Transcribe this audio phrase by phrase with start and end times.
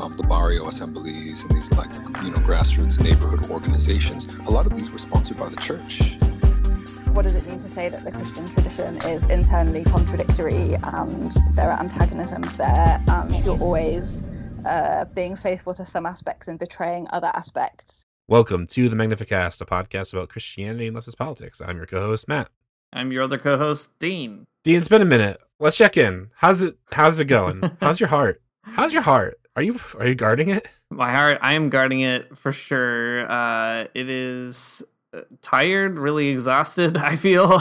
[0.00, 1.92] um, the barrio assemblies and these like
[2.24, 4.26] you know grassroots neighborhood organizations.
[4.46, 6.16] A lot of these were sponsored by the church.
[7.12, 11.70] What does it mean to say that the Christian tradition is internally contradictory and there
[11.70, 14.22] are antagonisms there and you're always
[14.64, 18.04] uh, being faithful to some aspects and betraying other aspects?
[18.28, 21.60] Welcome to the Magnificast, a podcast about Christianity and leftist politics.
[21.64, 22.50] I'm your co-host Matt.
[22.92, 24.46] I'm your other co-host Dean.
[24.62, 25.40] Dean, it's been a minute.
[25.58, 26.30] Let's check in.
[26.36, 26.76] How's it?
[26.92, 27.68] How's it going?
[27.80, 28.40] how's your heart?
[28.62, 29.40] How's your heart?
[29.58, 30.68] Are you are you guarding it?
[30.88, 33.28] My heart, I am guarding it for sure.
[33.28, 36.96] Uh, it is uh, tired, really exhausted.
[36.96, 37.60] I feel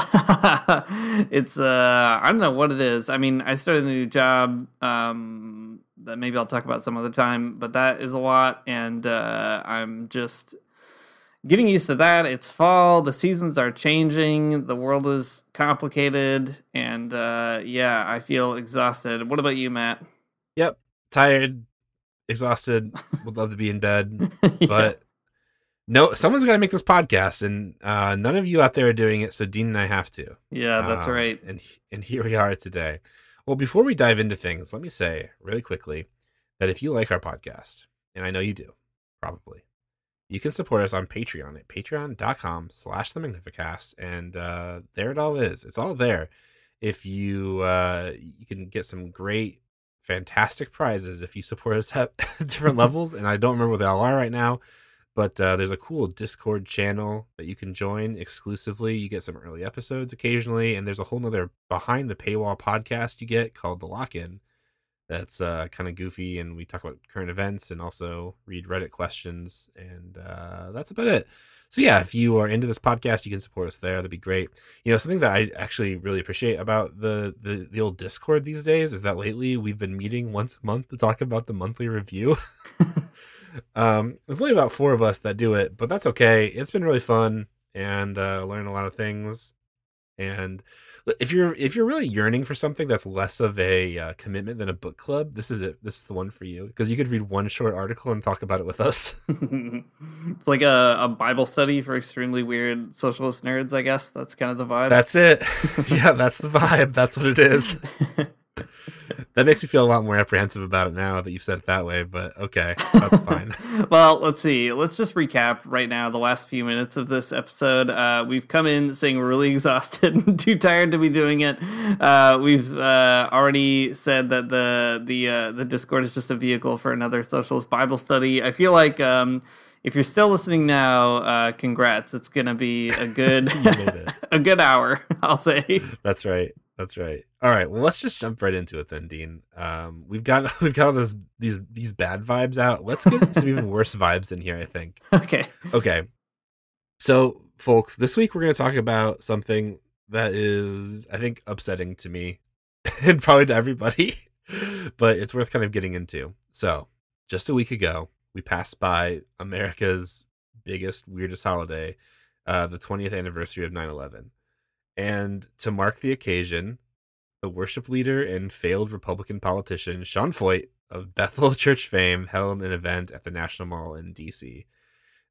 [1.32, 3.10] it's uh, I don't know what it is.
[3.10, 7.10] I mean, I started a new job um, that maybe I'll talk about some other
[7.10, 10.54] time, but that is a lot, and uh, I'm just
[11.48, 12.28] getting used to that.
[12.28, 18.54] It's fall, the seasons are changing, the world is complicated, and uh, yeah, I feel
[18.54, 19.28] exhausted.
[19.28, 20.06] What about you, Matt?
[20.58, 20.78] Yep,
[21.10, 21.64] tired,
[22.28, 22.94] exhausted,
[23.26, 24.68] would love to be in bed, yeah.
[24.68, 25.04] but
[25.88, 28.94] no, someone's got to make this podcast, and uh, none of you out there are
[28.94, 29.34] doing it.
[29.34, 30.36] So Dean and I have to.
[30.52, 31.42] Yeah, that's um, right.
[31.44, 31.62] And
[31.92, 33.00] and here we are today.
[33.46, 36.08] Well, before we dive into things, let me say really quickly
[36.60, 38.74] that if you like our podcast, and I know you do,
[39.22, 39.64] probably,
[40.28, 43.94] you can support us on Patreon at patreon.com slash the Magnificast.
[43.98, 45.64] And uh, there it all is.
[45.64, 46.30] It's all there.
[46.82, 49.62] If you uh, you can get some great
[50.08, 53.14] fantastic prizes if you support us at different levels.
[53.14, 54.62] And I don't remember what they all are right now,
[55.16, 58.96] but uh, there's a cool Discord channel that you can join exclusively.
[58.96, 63.20] You get some early episodes occasionally, and there's a whole nother behind the paywall podcast
[63.20, 64.40] you get called The Lock In.
[65.10, 68.92] That's uh, kind of goofy, and we talk about current events and also read Reddit
[68.92, 71.28] questions, and uh, that's about it
[71.70, 73.98] so yeah, if you are into this podcast, you can support us there.
[73.98, 74.50] That'd be great.
[74.86, 78.64] You know, something that I actually really appreciate about the the, the old Discord these
[78.64, 81.90] days is that lately we've been meeting once a month to talk about the monthly
[81.90, 82.38] review.
[83.76, 86.48] um, there's only about four of us that do it, but that's okay.
[86.48, 89.54] It's been really fun and uh, learn a lot of things.
[90.18, 90.64] And
[91.20, 94.70] if you're if you're really yearning for something that's less of a uh, commitment than
[94.70, 95.78] a book club, this is it.
[95.84, 98.42] This is the one for you because you could read one short article and talk
[98.42, 99.16] about it with us.
[99.30, 103.74] it's like a, a Bible study for extremely weird socialist nerds.
[103.74, 104.90] I guess that's kind of the vibe.
[104.90, 105.44] That's it.
[105.88, 106.94] yeah, that's the vibe.
[106.94, 107.82] That's what it is.
[109.36, 111.66] that makes me feel a lot more apprehensive about it now that you've said it
[111.66, 113.54] that way, but okay, that's fine.
[113.90, 114.72] well, let's see.
[114.72, 117.90] Let's just recap right now the last few minutes of this episode.
[117.90, 121.62] Uh, we've come in saying we're really exhausted and too tired to be doing it.
[122.02, 126.78] Uh, we've uh, already said that the the uh, the Discord is just a vehicle
[126.78, 128.44] for another socialist Bible study.
[128.44, 129.00] I feel like.
[129.00, 129.42] Um,
[129.84, 132.14] if you're still listening now, uh, congrats!
[132.14, 133.50] It's gonna be a good,
[134.32, 135.02] a good hour.
[135.22, 135.82] I'll say.
[136.04, 136.54] That's right.
[136.78, 137.24] That's right.
[137.42, 137.70] All right.
[137.70, 139.42] Well, let's just jump right into it then, Dean.
[139.56, 142.86] Um, we've got we've got all this, these these bad vibes out.
[142.86, 144.58] Let's get some even worse vibes in here.
[144.58, 145.02] I think.
[145.12, 145.48] Okay.
[145.74, 146.04] Okay.
[147.00, 149.80] So, folks, this week we're going to talk about something
[150.10, 152.40] that is, I think, upsetting to me
[153.04, 154.16] and probably to everybody,
[154.98, 156.34] but it's worth kind of getting into.
[156.52, 156.88] So,
[157.30, 160.26] just a week ago, we passed by America's
[160.64, 161.96] biggest, weirdest holiday,
[162.46, 164.32] uh, the 20th anniversary of 9 11.
[164.98, 166.80] And to mark the occasion,
[167.42, 172.72] the worship leader and failed Republican politician Sean Feucht of Bethel Church fame held an
[172.72, 174.66] event at the National Mall in DC.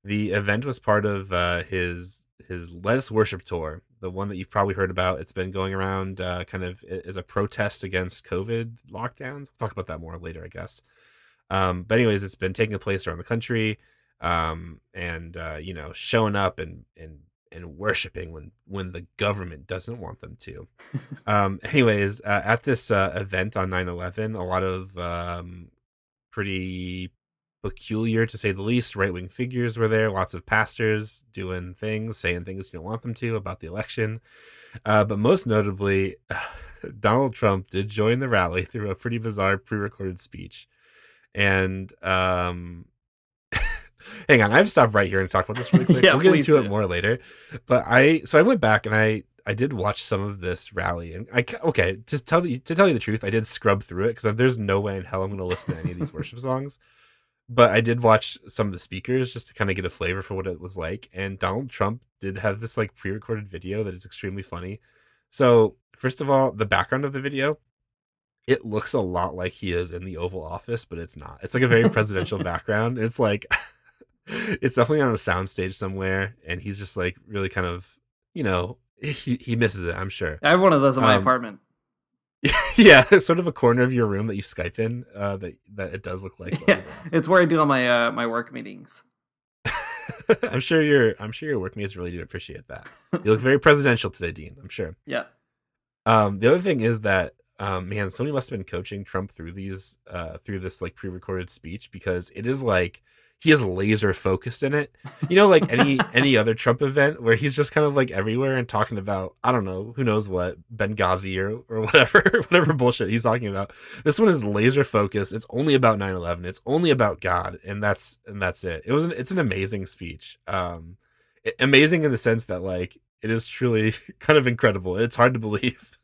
[0.05, 4.37] The event was part of uh, his his Let Us Worship tour, the one that
[4.37, 5.21] you've probably heard about.
[5.21, 9.49] It's been going around uh, kind of as a protest against COVID lockdowns.
[9.49, 10.83] We'll talk about that more later, I guess.
[11.51, 13.79] Um, but anyways, it's been taking place around the country,
[14.21, 17.19] um, and uh, you know, showing up and and
[17.53, 20.69] and worshiping when when the government doesn't want them to.
[21.27, 25.69] um, anyways, uh, at this uh, event on 9/11, a lot of um,
[26.31, 27.13] pretty
[27.63, 28.97] peculiar to say the least.
[28.97, 33.03] Right wing figures were there, lots of pastors doing things, saying things you don't want
[33.03, 34.21] them to about the election.
[34.85, 36.17] Uh, but most notably,
[37.01, 40.69] Donald Trump did join the rally through a pretty bizarre pre recorded speech.
[41.35, 42.87] And um,
[44.29, 46.05] hang on, I have to stop right here and talk about this really quick.
[46.05, 46.57] Yeah, we'll get into do.
[46.59, 47.19] it more later.
[47.67, 51.15] But I, so I went back and I, I did watch some of this rally,
[51.15, 54.07] and I okay to tell you to tell you the truth, I did scrub through
[54.07, 56.13] it because there's no way in hell I'm going to listen to any of these
[56.13, 56.81] worship songs.
[57.49, 60.21] But I did watch some of the speakers just to kind of get a flavor
[60.21, 61.09] for what it was like.
[61.13, 64.81] And Donald Trump did have this like pre-recorded video that is extremely funny.
[65.31, 67.59] So first of all, the background of the video,
[68.49, 71.39] it looks a lot like he is in the Oval Office, but it's not.
[71.43, 72.99] It's like a very presidential background.
[72.99, 73.47] It's like
[74.27, 77.97] it's definitely on a soundstage somewhere, and he's just like really kind of,
[78.35, 79.95] you know, he he misses it.
[79.95, 80.39] I'm sure.
[80.43, 81.61] I have one of those in my Um, apartment.
[82.77, 85.05] yeah, sort of a corner of your room that you Skype in.
[85.15, 86.59] Uh, that that it does look like.
[86.67, 86.81] Yeah,
[87.13, 89.03] it's where I do all my uh, my work meetings.
[90.43, 92.89] I'm sure your I'm sure your workmates really do appreciate that.
[93.13, 94.57] You look very presidential today, Dean.
[94.61, 94.97] I'm sure.
[95.07, 95.25] Yeah.
[96.05, 99.53] Um, the other thing is that um, man, somebody must have been coaching Trump through
[99.53, 103.03] these uh, through this like pre-recorded speech because it is like
[103.41, 104.95] he is laser focused in it.
[105.29, 108.57] You know, like any any other Trump event where he's just kind of like everywhere
[108.57, 113.11] and talking about I don't know who knows what Benghazi or or whatever whatever bullshit
[113.11, 113.73] he's talking about.
[114.05, 115.33] This one is laser focused.
[115.33, 116.45] It's only about 9/11.
[116.45, 118.83] It's only about God, and that's and that's it.
[118.87, 120.39] It was an, it's an amazing speech.
[120.47, 120.97] Um,
[121.61, 124.97] amazing in the sense that like it is truly kind of incredible.
[124.97, 125.99] It's hard to believe.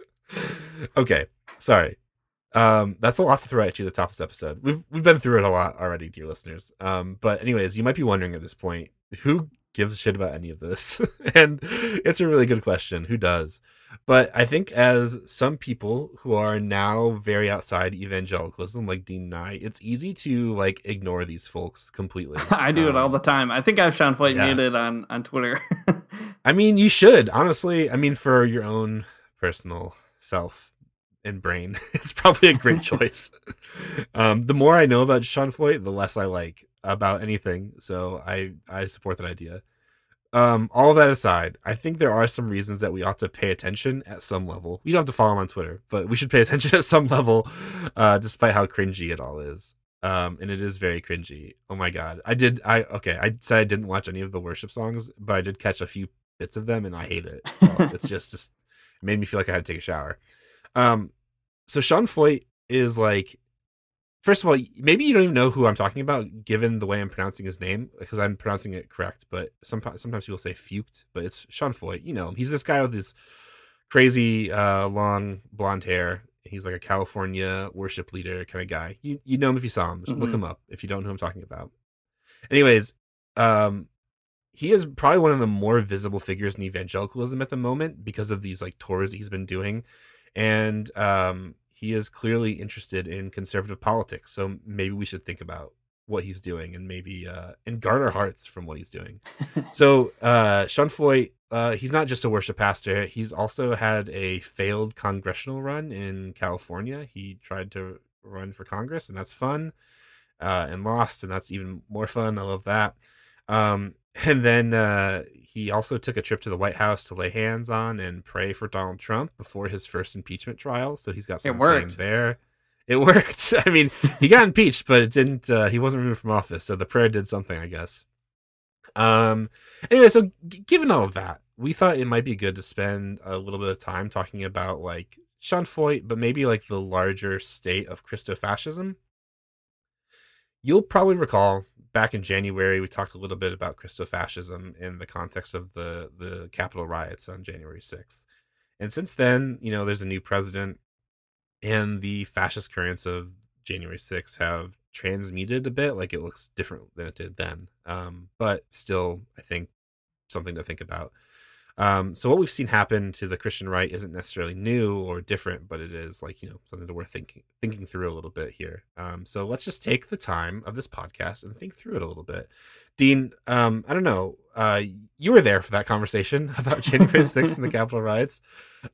[0.97, 1.27] okay,
[1.59, 1.97] sorry.
[2.55, 4.63] Um, that's a lot to throw at you at the top of this episode.
[4.63, 6.73] We've we've been through it a lot already, dear listeners.
[6.81, 8.91] Um, but anyways, you might be wondering at this point,
[9.21, 11.01] who gives a shit about any of this?
[11.35, 13.05] and it's a really good question.
[13.05, 13.61] Who does?
[14.07, 19.81] But I think as some people who are now very outside evangelicalism, like Dean it's
[19.83, 22.39] easy to like ignore these folks completely.
[22.51, 23.51] I do it all Um, the time.
[23.51, 24.47] I think I have Sean Feucht yeah.
[24.47, 25.61] muted on on Twitter.
[26.45, 27.91] I mean, you should honestly.
[27.91, 29.05] I mean, for your own
[29.39, 30.72] personal self
[31.25, 33.31] and brain, it's probably a great choice.
[34.15, 37.73] um, the more I know about Sean Feucht, the less I like about anything.
[37.79, 39.63] So I I support that idea.
[40.35, 43.51] Um, all that aside, I think there are some reasons that we ought to pay
[43.51, 44.81] attention at some level.
[44.83, 47.07] We don't have to follow him on Twitter, but we should pay attention at some
[47.07, 47.47] level,
[47.97, 49.75] uh, despite how cringy it all is.
[50.03, 51.55] Um, and it is very cringy.
[51.71, 52.61] Oh my god, I did.
[52.65, 53.19] I okay.
[53.21, 55.87] I said I didn't watch any of the worship songs, but I did catch a
[55.87, 56.09] few
[56.39, 57.43] bits of them, and I hate it.
[57.61, 58.53] It's just, just
[59.01, 60.19] made me feel like I had to take a shower.
[60.75, 61.11] Um,
[61.67, 63.39] so Sean Feucht is like,
[64.23, 67.01] first of all, maybe you don't even know who I'm talking about, given the way
[67.01, 69.27] I'm pronouncing his name, because I'm pronouncing it correct.
[69.31, 72.05] But sometimes sometimes people say Fucht, but it's Sean Foyt.
[72.05, 72.37] You know, him.
[72.37, 73.15] he's this guy with this
[73.91, 76.23] crazy uh, long blonde hair.
[76.45, 78.99] He's like a California worship leader kind of guy.
[79.03, 80.05] You you know him if you saw him.
[80.05, 81.71] Just look him up if you don't know who I'm talking about.
[82.51, 82.95] Anyways,
[83.37, 83.87] um,
[84.53, 88.31] he is probably one of the more visible figures in evangelicalism at the moment because
[88.31, 89.85] of these like tours that he's been doing
[90.35, 95.73] and um he is clearly interested in conservative politics so maybe we should think about
[96.07, 99.21] what he's doing and maybe uh and guard our hearts from what he's doing.
[99.73, 104.41] So uh sean Feucht uh he's not just a worship pastor he's also had a
[104.41, 107.07] failed congressional run in california.
[107.13, 109.73] He tried to run for congress and that's fun
[110.41, 112.39] uh and lost and that's even more fun.
[112.39, 112.95] I love that.
[113.49, 113.95] Um,
[114.25, 117.69] and then uh, he also took a trip to the White House to lay hands
[117.69, 120.97] on and pray for Donald Trump before his first impeachment trial.
[120.97, 122.39] So he's got some fame there.
[122.87, 123.53] It worked.
[123.67, 125.51] I mean, he got impeached, but it didn't.
[125.51, 128.07] Uh, he wasn't removed from office, so the prayer did something, I guess.
[128.97, 129.51] Um.
[129.91, 133.21] Anyway, so g- given all of that, we thought it might be good to spend
[133.23, 137.39] a little bit of time talking about like Sean Feucht, but maybe like the larger
[137.39, 138.97] state of Christofascism.
[140.63, 145.07] You'll probably recall back in January we talked a little bit about Christofascism in the
[145.07, 148.23] context of the the Capitol riots on January 6th.
[148.81, 150.81] And since then, you know, there's a new president
[151.63, 153.31] and the fascist currents of
[153.65, 157.69] January 6th have transmuted a bit, like it looks different than it did then.
[157.87, 159.69] Um, but still, I think
[160.29, 161.13] something to think about.
[161.79, 165.69] Um, so what we've seen happen to the Christian right isn't necessarily new or different,
[165.69, 168.53] but it is like you know something that we're thinking thinking through a little bit
[168.53, 168.85] here.
[168.97, 172.07] Um, so let's just take the time of this podcast and think through it a
[172.07, 172.49] little bit.
[172.97, 174.83] Dean, um, I don't know, uh,
[175.17, 178.43] you were there for that conversation about January 6th and the Capitol riots.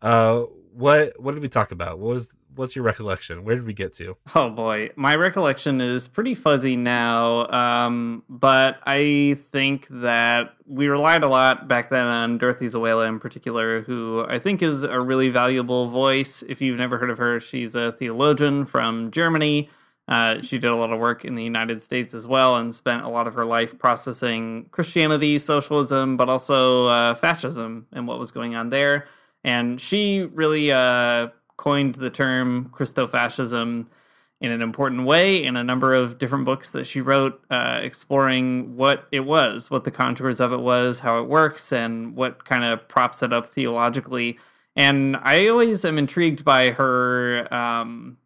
[0.01, 0.43] Uh,
[0.73, 1.99] what what did we talk about?
[1.99, 3.45] What was what's your recollection?
[3.45, 4.17] Where did we get to?
[4.35, 7.47] Oh boy, my recollection is pretty fuzzy now.
[7.49, 13.19] Um, but I think that we relied a lot back then on Dorothee Sölle in
[13.19, 16.43] particular, who I think is a really valuable voice.
[16.49, 19.71] If you've never heard of her, she's a theologian from Germany.
[20.09, 23.03] Uh, she did a lot of work in the United States as well and spent
[23.05, 28.31] a lot of her life processing Christianity, socialism, but also uh, fascism and what was
[28.31, 29.07] going on there.
[29.45, 33.87] And she really uh, coined the term Christofascism
[34.41, 38.77] in an important way in a number of different books that she wrote, uh, exploring
[38.77, 42.65] what it was, what the contours of it was, how it works, and what kind
[42.65, 44.39] of props it up theologically.
[44.77, 48.17] And I always am intrigued by her um,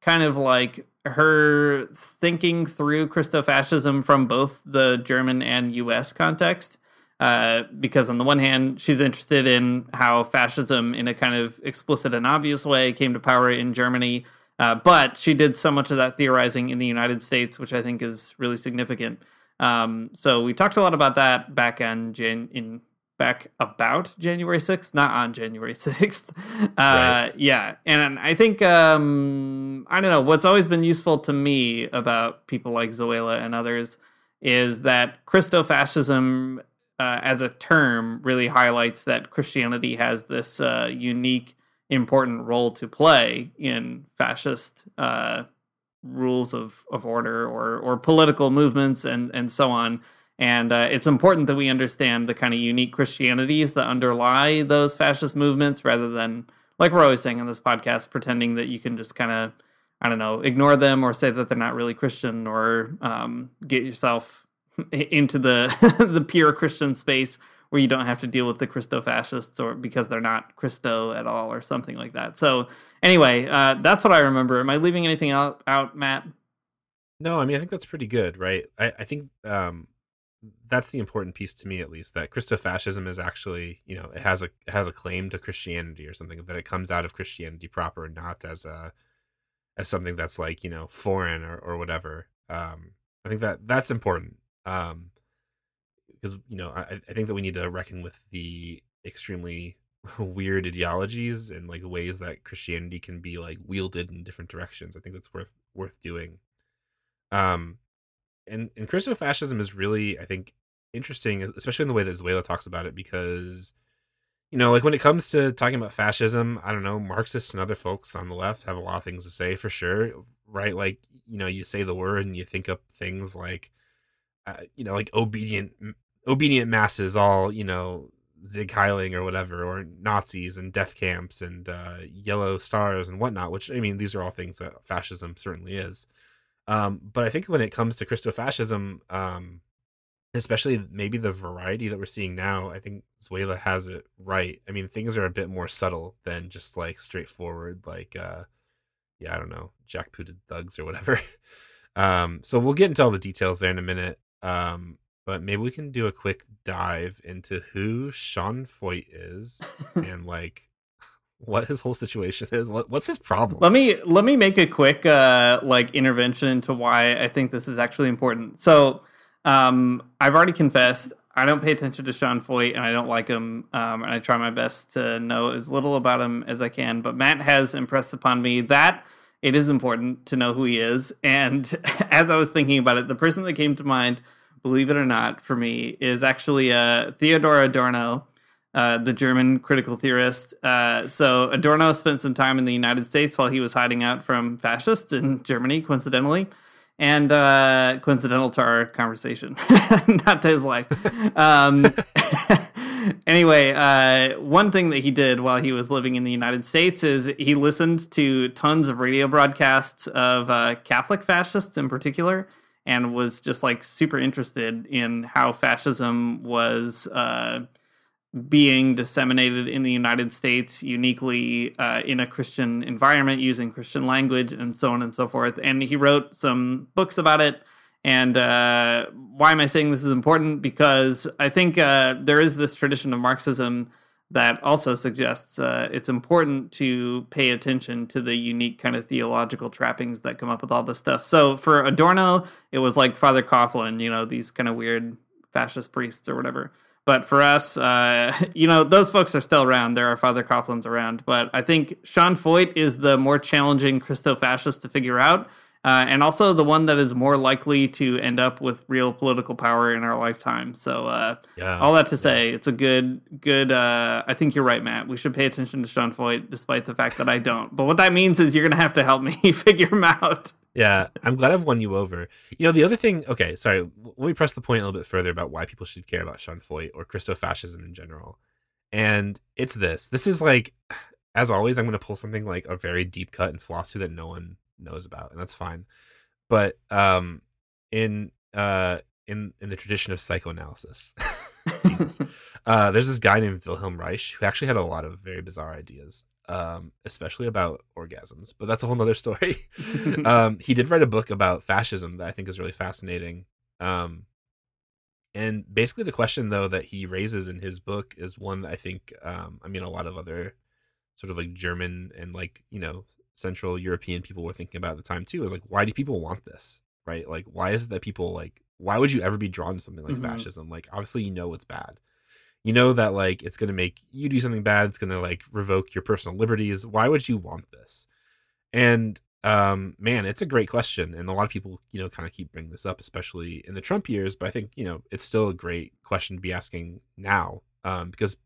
[0.00, 6.78] kind of like her thinking through Christofascism from both the German and US context.
[7.20, 11.60] Uh, because on the one hand, she's interested in how fascism, in a kind of
[11.62, 14.24] explicit and obvious way, came to power in Germany.
[14.58, 17.82] Uh, but she did so much of that theorizing in the United States, which I
[17.82, 19.20] think is really significant.
[19.58, 22.80] Um, so we talked a lot about that back on Jan- in
[23.18, 26.30] back about January 6th, not on January 6th.
[26.62, 27.32] Uh, right.
[27.36, 27.76] Yeah.
[27.84, 32.72] And I think, um, I don't know, what's always been useful to me about people
[32.72, 33.98] like Sölle and others
[34.40, 36.62] is that Christofascism
[37.00, 41.56] uh, as a term really highlights that Christianity has this uh, unique,
[41.88, 45.44] important role to play in fascist uh,
[46.02, 50.02] rules of, of order or, or political movements and, and so on.
[50.38, 54.92] And uh, it's important that we understand the kind of unique Christianities that underlie those
[54.94, 58.98] fascist movements rather than, like we're always saying on this podcast, pretending that you can
[58.98, 59.52] just kind of,
[60.02, 63.84] I don't know, ignore them or say that they're not really Christian or um, get
[63.84, 64.39] yourself
[64.92, 65.74] into the
[66.12, 67.38] the pure Christian space
[67.70, 71.12] where you don't have to deal with the Christo fascists or because they're not Christo
[71.12, 72.36] at all or something like that.
[72.36, 72.68] So
[73.02, 74.58] anyway, uh, that's what I remember.
[74.58, 76.26] Am I leaving anything out, out Matt?
[77.20, 78.64] No, I mean I think that's pretty good, right?
[78.78, 79.86] I, I think um,
[80.68, 84.10] that's the important piece to me at least that Christo fascism is actually you know
[84.14, 87.04] it has a it has a claim to christianity or something that it comes out
[87.04, 88.92] of christianity proper not as a
[89.76, 92.92] as something that's like you know foreign or, or whatever um
[93.24, 95.10] i think that that's important um
[96.12, 99.76] because you know I, I think that we need to reckon with the extremely
[100.18, 105.00] weird ideologies and like ways that christianity can be like wielded in different directions i
[105.00, 106.38] think that's worth worth doing
[107.32, 107.78] um
[108.50, 110.52] and and Christian fascism is really, I think,
[110.92, 113.72] interesting, especially in the way that Sölle talks about it, because
[114.50, 117.60] you know, like when it comes to talking about fascism, I don't know, Marxists and
[117.60, 120.10] other folks on the left have a lot of things to say for sure,
[120.46, 120.74] right?
[120.74, 123.70] Like you know, you say the word and you think up things like,
[124.46, 125.72] uh, you know, like obedient
[126.26, 128.10] obedient masses, all you know,
[128.48, 133.52] Sieg Heiling or whatever, or Nazis and death camps and uh, yellow stars and whatnot.
[133.52, 136.06] Which I mean, these are all things that fascism certainly is.
[136.66, 139.60] Um, but I think when it comes to Christofascism, um,
[140.34, 144.60] especially maybe the variety that we're seeing now, I think Sölle has it right.
[144.68, 148.44] I mean, things are a bit more subtle than just like straightforward, like, uh,
[149.18, 151.20] yeah, I don't know, jackbooted thugs or whatever.
[151.96, 154.18] um, so we'll get into all the details there in a minute.
[154.42, 159.60] Um, but maybe we can do a quick dive into who Sean Feucht is
[159.94, 160.68] and like
[161.38, 162.68] what his whole situation is.
[162.68, 163.60] What, what's his problem?
[163.60, 167.68] Let me let me make a quick uh, like intervention into why I think this
[167.68, 168.60] is actually important.
[168.60, 169.04] So
[169.44, 173.28] um, I've already confessed I don't pay attention to Sean Feucht and I don't like
[173.28, 176.68] him, um, and I try my best to know as little about him as I
[176.68, 177.02] can.
[177.02, 179.04] But Matt has impressed upon me that
[179.42, 181.12] it is important to know who he is.
[181.22, 181.78] And
[182.10, 184.20] as I was thinking about it, the person that came to mind,
[184.62, 188.26] believe it or not, for me is actually uh, Theodor Adorno
[188.72, 190.54] uh, the German critical theorist.
[190.62, 194.24] Uh, so Adorno spent some time in the United States while he was hiding out
[194.24, 196.46] from fascists in Germany, coincidentally,
[196.96, 199.56] and uh, coincidental to our conversation,
[200.24, 200.86] not to his life.
[201.36, 201.82] Um,
[203.30, 207.02] anyway, uh, one thing that he did while he was living in the United States
[207.02, 212.48] is he listened to tons of radio broadcasts of uh, Catholic fascists in particular.
[212.86, 217.66] And was just like super interested in how fascism was uh,
[218.48, 224.52] being disseminated in the United States uniquely uh, in a Christian environment using Christian language
[224.52, 225.58] and so on and so forth.
[225.62, 227.62] And he wrote some books about it.
[228.04, 230.62] And uh, why am I saying this is important?
[230.62, 233.90] Because I think uh, there is this tradition of Marxism
[234.30, 239.70] that also suggests uh, it's important to pay attention to the unique kind of theological
[239.70, 241.26] trappings that come up with all this stuff.
[241.26, 245.16] So for Adorno, it was like Father Coughlin, you know, these kind of weird
[245.52, 246.70] fascist priests or whatever.
[247.04, 249.94] But for us, uh, you know, those folks are still around.
[249.94, 251.24] There are Father Coughlin's around.
[251.26, 255.48] But I think Sean Feucht is the more challenging Christo-fascist to figure out.
[255.82, 259.54] Uh, and also the one that is more likely to end up with real political
[259.54, 260.74] power in our lifetime.
[260.74, 261.78] So, uh, yeah.
[261.78, 263.72] all that to say, it's a good, good.
[263.72, 265.08] Uh, I think you're right, Matt.
[265.08, 267.74] We should pay attention to Sean Feucht, despite the fact that I don't.
[267.74, 270.52] But what that means is you're going to have to help me figure him out.
[270.74, 272.28] yeah, I'm glad I've won you over.
[272.58, 273.24] You know, the other thing.
[273.26, 273.88] Okay, sorry.
[274.18, 276.40] Let me press the point a little bit further about why people should care about
[276.40, 278.38] Sean Feucht or Christofascism in general.
[278.92, 280.10] And it's this.
[280.10, 280.74] This is like,
[281.34, 284.10] as always, I'm going to pull something like a very deep cut in philosophy that
[284.10, 285.86] no one knows about, and that's fine.
[286.48, 287.42] But um,
[287.90, 291.14] in uh, in in the tradition of psychoanalysis,
[291.86, 292.18] Jesus,
[292.66, 295.74] uh, there's this guy named Wilhelm Reich who actually had a lot of very bizarre
[295.74, 299.56] ideas um, especially about orgasms, but that's a whole nother story.
[300.24, 303.44] um, he did write a book about fascism that I think is really fascinating.
[303.78, 304.24] Um,
[305.32, 308.76] and basically, the question though that he raises in his book is one that I
[308.76, 310.56] think, um, I mean, a lot of other
[311.14, 313.04] sort of like German and like you know
[313.40, 315.44] Central European people were thinking about at the time too.
[315.44, 316.80] Is like, why do people want this?
[317.06, 317.28] Right?
[317.28, 318.62] Like, why is it that people like?
[318.78, 320.22] Why would you ever be drawn to something like Mhm.
[320.22, 320.68] fascism?
[320.68, 322.00] Like, obviously, you know it's bad
[322.62, 325.18] you know that like it's going to make you do something bad it's going to
[325.18, 328.06] like revoke your personal liberties why would you want this
[328.72, 332.26] and um man it's a great question and a lot of people you know kind
[332.26, 335.00] of keep bringing this up especially in the trump years but i think you know
[335.10, 338.36] it's still a great question to be asking now um because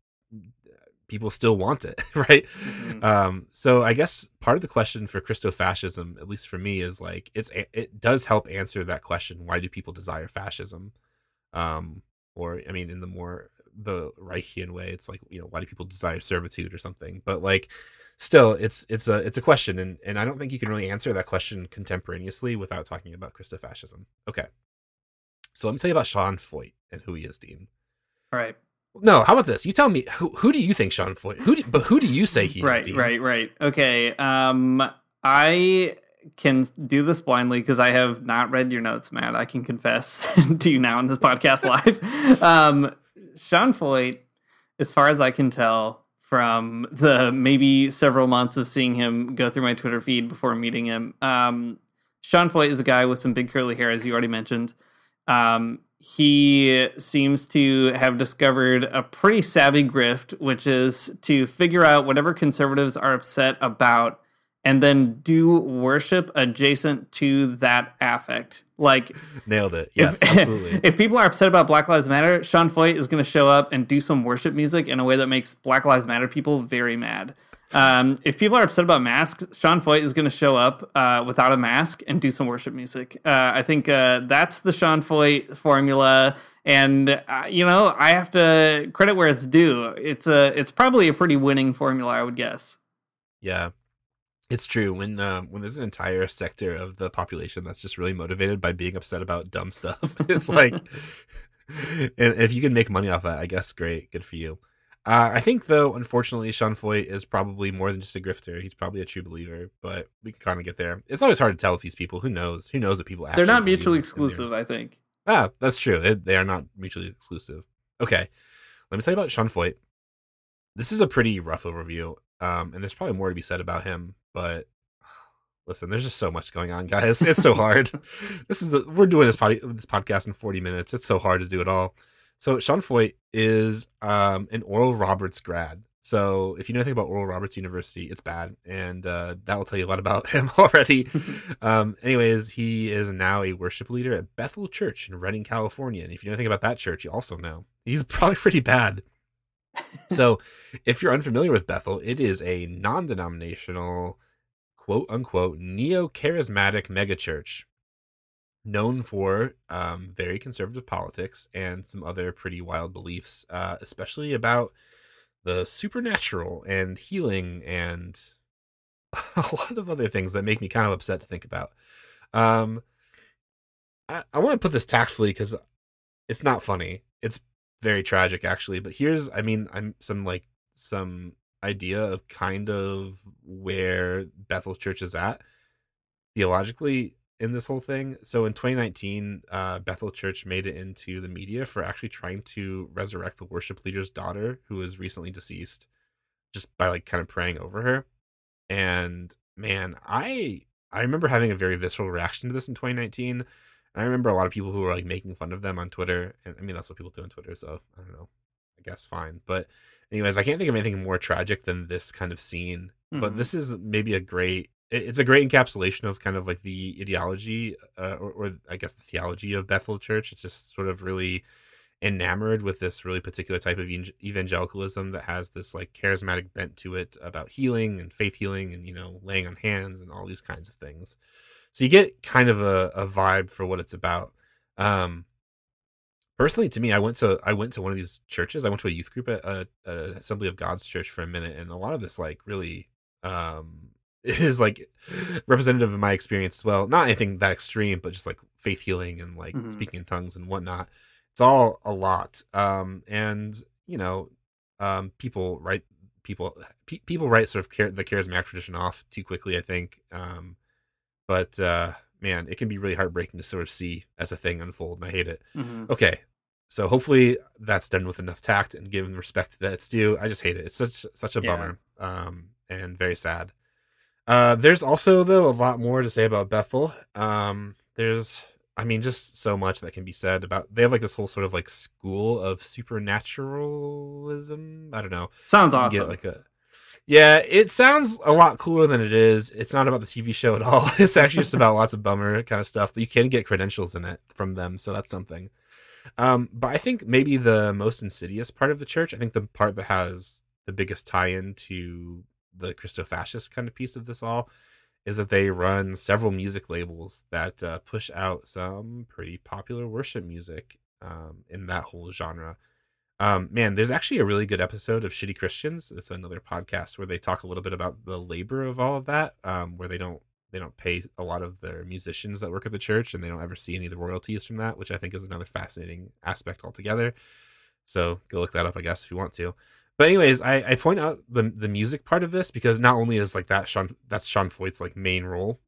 [1.07, 2.45] people still want it right?
[2.63, 3.03] Mhm.
[3.03, 6.99] um so i guess part of the question for christofascism at least for me is
[6.99, 10.91] like it's it does help answer that question why do people desire fascism?
[11.53, 12.01] Um
[12.33, 15.65] or i mean in the more the reichian way it's like you know why do
[15.65, 17.21] people desire servitude or something?
[17.25, 17.69] But like
[18.17, 20.89] still it's it's a it's a question and and i don't think you can really
[20.89, 24.05] answer that question contemporaneously without talking about christofascism.
[24.29, 24.45] Okay.
[25.53, 27.67] So let me tell you about sean Feucht and who he is dean.
[28.31, 28.55] All right.
[29.01, 31.55] No how about this you tell me who, who do you think sean Feucht who
[31.55, 33.51] do, but who do you say he is right, dean right, right.
[33.61, 34.15] Okay.
[34.15, 34.81] Um,
[35.23, 35.97] I
[36.37, 39.35] can do this blindly because I have not read your notes, Matt.
[39.35, 40.27] I can confess
[40.59, 42.41] to you now in this podcast live.
[42.41, 42.95] Um,
[43.35, 44.19] Sean Feucht,
[44.79, 49.49] as far as I can tell from the maybe several months of seeing him go
[49.49, 51.79] through my Twitter feed before meeting him, um,
[52.21, 54.73] Sean Feucht is a guy with some big curly hair, as you already mentioned.
[55.27, 62.05] Um, he seems to have discovered a pretty savvy grift, which is to figure out
[62.05, 64.21] whatever conservatives are upset about
[64.63, 68.63] and then do worship adjacent to that affect.
[68.77, 72.69] Like, nailed it yes if, absolutely if people are upset about Black Lives Matter, Sean
[72.69, 75.27] Feucht is going to show up and do some worship music in a way that
[75.27, 77.33] makes Black Lives Matter people very mad.
[77.73, 81.23] Um, if people are upset about masks, Sean Feucht is going to show up uh,
[81.25, 83.17] without a mask and do some worship music.
[83.25, 86.35] Uh, I think uh, that's the Sean Feucht formula.
[86.63, 89.87] And uh, you know, I have to credit where it's due.
[89.97, 92.77] It's a, it's probably a pretty winning formula, I would guess.
[93.41, 93.71] Yeah,
[94.49, 94.93] it's true.
[94.93, 98.71] When um, when there's an entire sector of the population that's just really motivated by
[98.71, 100.73] being upset about dumb stuff, it's like,
[101.99, 104.59] and if you can make money off that, I guess great, good for you.
[105.05, 108.59] Uh, I think though, unfortunately, Sean Feucht is probably more than just a grifter.
[108.61, 111.03] He's probably a true believer, but we can kind of get there.
[111.07, 112.21] It's always hard to tell with these people.
[112.21, 112.69] Who knows?
[112.69, 114.97] Who knows that people They're not mutually exclusive, I think.
[115.27, 115.99] Ah, that's true.
[115.99, 117.63] They, they are not mutually exclusive.
[118.01, 118.29] Okay,
[118.89, 119.75] let me tell you about Sean Feucht.
[120.75, 123.83] This is a pretty rough overview, um, and there's probably more to be said about
[123.83, 124.15] him.
[124.33, 124.67] But
[125.67, 127.21] listen, there's just so much going on, guys.
[127.21, 127.91] It's so hard.
[128.47, 130.95] this is the, we're doing this pod, this podcast in 40 minutes.
[130.95, 131.93] It's so hard to do it all.
[132.39, 135.83] So Sean Feucht is um, an Oral Roberts grad.
[136.05, 139.65] So if you know anything about Oral Roberts University, it's bad, and uh, that will
[139.65, 141.07] tell you a lot about him already.
[141.63, 146.03] um, anyways, he is now a worship leader at Bethel Church in Redding, California.
[146.03, 149.01] And if you know anything about that church, you also know he's probably pretty bad.
[150.11, 150.39] so
[150.85, 154.19] if you're unfamiliar with Bethel, it is a non-denominational,
[154.77, 157.63] quote unquote, neo-charismatic megachurch
[158.65, 164.71] known for um, very conservative politics and some other pretty wild beliefs, uh, especially about
[165.43, 168.19] the supernatural and healing and
[169.35, 171.71] a lot of other things that make me kind of upset to think about.
[172.33, 172.81] Um,
[174.09, 175.55] I, I want to put this tactfully because
[176.27, 177.03] it's not funny.
[177.21, 177.39] It's
[177.81, 178.79] very tragic, actually.
[178.79, 185.01] But here's, I mean, I'm some like some idea of kind of where Bethel Church
[185.01, 185.41] is at
[186.35, 188.17] theologically in this whole thing.
[188.23, 192.89] So in 2019, uh, Bethel Church made it into the media for actually trying to
[192.93, 195.85] resurrect the worship leader's daughter, who was recently deceased,
[196.53, 198.05] just by like kind of praying over her.
[198.69, 203.41] And man, I I remember having a very visceral reaction to this in 2019.
[203.41, 203.45] And
[204.01, 206.35] I remember a lot of people who were like making fun of them on Twitter.
[206.45, 207.55] And I mean, that's what people do on Twitter.
[207.55, 208.29] So I don't know.
[208.79, 209.41] I guess fine.
[209.45, 209.67] But
[210.11, 212.91] anyways, I can't think of anything more tragic than this kind of scene.
[213.11, 213.37] But Mhm.
[213.37, 217.75] this is maybe a great it's a great encapsulation of kind of like the ideology
[217.97, 221.43] uh, or, or i guess the theology of bethel church it's just sort of really
[222.01, 226.95] enamored with this really particular type of evangelicalism that has this like charismatic bent to
[226.95, 230.41] it about healing and faith healing and you know laying on hands and all these
[230.41, 231.15] kinds of things
[231.75, 234.31] so you get kind of a, a vibe for what it's about.
[234.77, 235.25] Um,
[236.37, 238.63] personally, to me, I went to I went to one of these churches.
[238.63, 241.27] I went to a youth group at a, a Assembly of God's church for a
[241.27, 242.87] minute, and a lot of this like really
[243.23, 243.89] um
[244.25, 244.89] is like
[245.47, 246.87] representative of my experience as well.
[246.87, 249.71] Not anything that extreme, but just like faith healing and like Mhm.
[249.71, 250.89] speaking in tongues and whatnot.
[251.31, 252.41] It's all a lot.
[252.53, 254.29] Um, and you know,
[254.79, 255.83] um, people write
[256.23, 256.57] people
[256.87, 259.57] pe- people write sort of char- the charismatic tradition off too quickly.
[259.57, 260.01] I think.
[260.11, 260.57] Um,
[261.27, 264.61] but uh, man, it can be really heartbreaking to sort of see as a thing
[264.61, 265.41] unfold, and I hate it.
[265.55, 265.89] Mhm.
[265.89, 266.21] Okay,
[266.69, 270.17] so hopefully that's done with enough tact and given respect that it's due.
[270.19, 270.65] I just hate it.
[270.65, 271.55] It's such such a Yeah.
[271.55, 273.53] bummer, um, and very sad.
[274.27, 276.91] Uh, there's also though a lot more to say about Bethel.
[277.13, 278.41] Um, there's,
[278.75, 280.73] I mean, just so much that can be said about.
[280.73, 284.89] They have like this whole sort of like school of supernaturalism.
[284.93, 285.29] I don't know.
[285.45, 285.99] Sounds awesome.
[285.99, 286.43] Get like a,
[287.07, 289.51] yeah, it sounds a lot cooler than it is.
[289.51, 290.89] It's not about the TV show at all.
[290.97, 292.93] It's actually just about lots of bummer kind of stuff.
[292.93, 295.51] But you can get credentials in it from them, so that's something.
[296.17, 299.41] Um, but I think maybe the most insidious part of the church, I think the
[299.41, 302.23] part that has the biggest tie-in to
[302.57, 304.49] the Christo-fascist kind of piece of this all,
[305.05, 310.25] is that they run several music labels that uh, push out some pretty popular worship
[310.25, 312.57] music um, in that whole genre.
[313.19, 315.91] Um, man, there's actually a really good episode of Shitty Christians.
[315.95, 319.05] It's another podcast where they talk a little bit about the labor of all of
[319.05, 322.65] that, um, where they don't they don't pay a lot of their musicians that work
[322.65, 324.91] at the church, and they don't ever see any of the royalties from that, which
[324.91, 327.13] I think is another fascinating aspect altogether.
[327.85, 329.53] So go look that up, I guess, if you want to.
[329.97, 333.17] But anyways, I, I point out the the music part of this because not only
[333.17, 335.59] is like that Sean that's Sean Feucht's like main role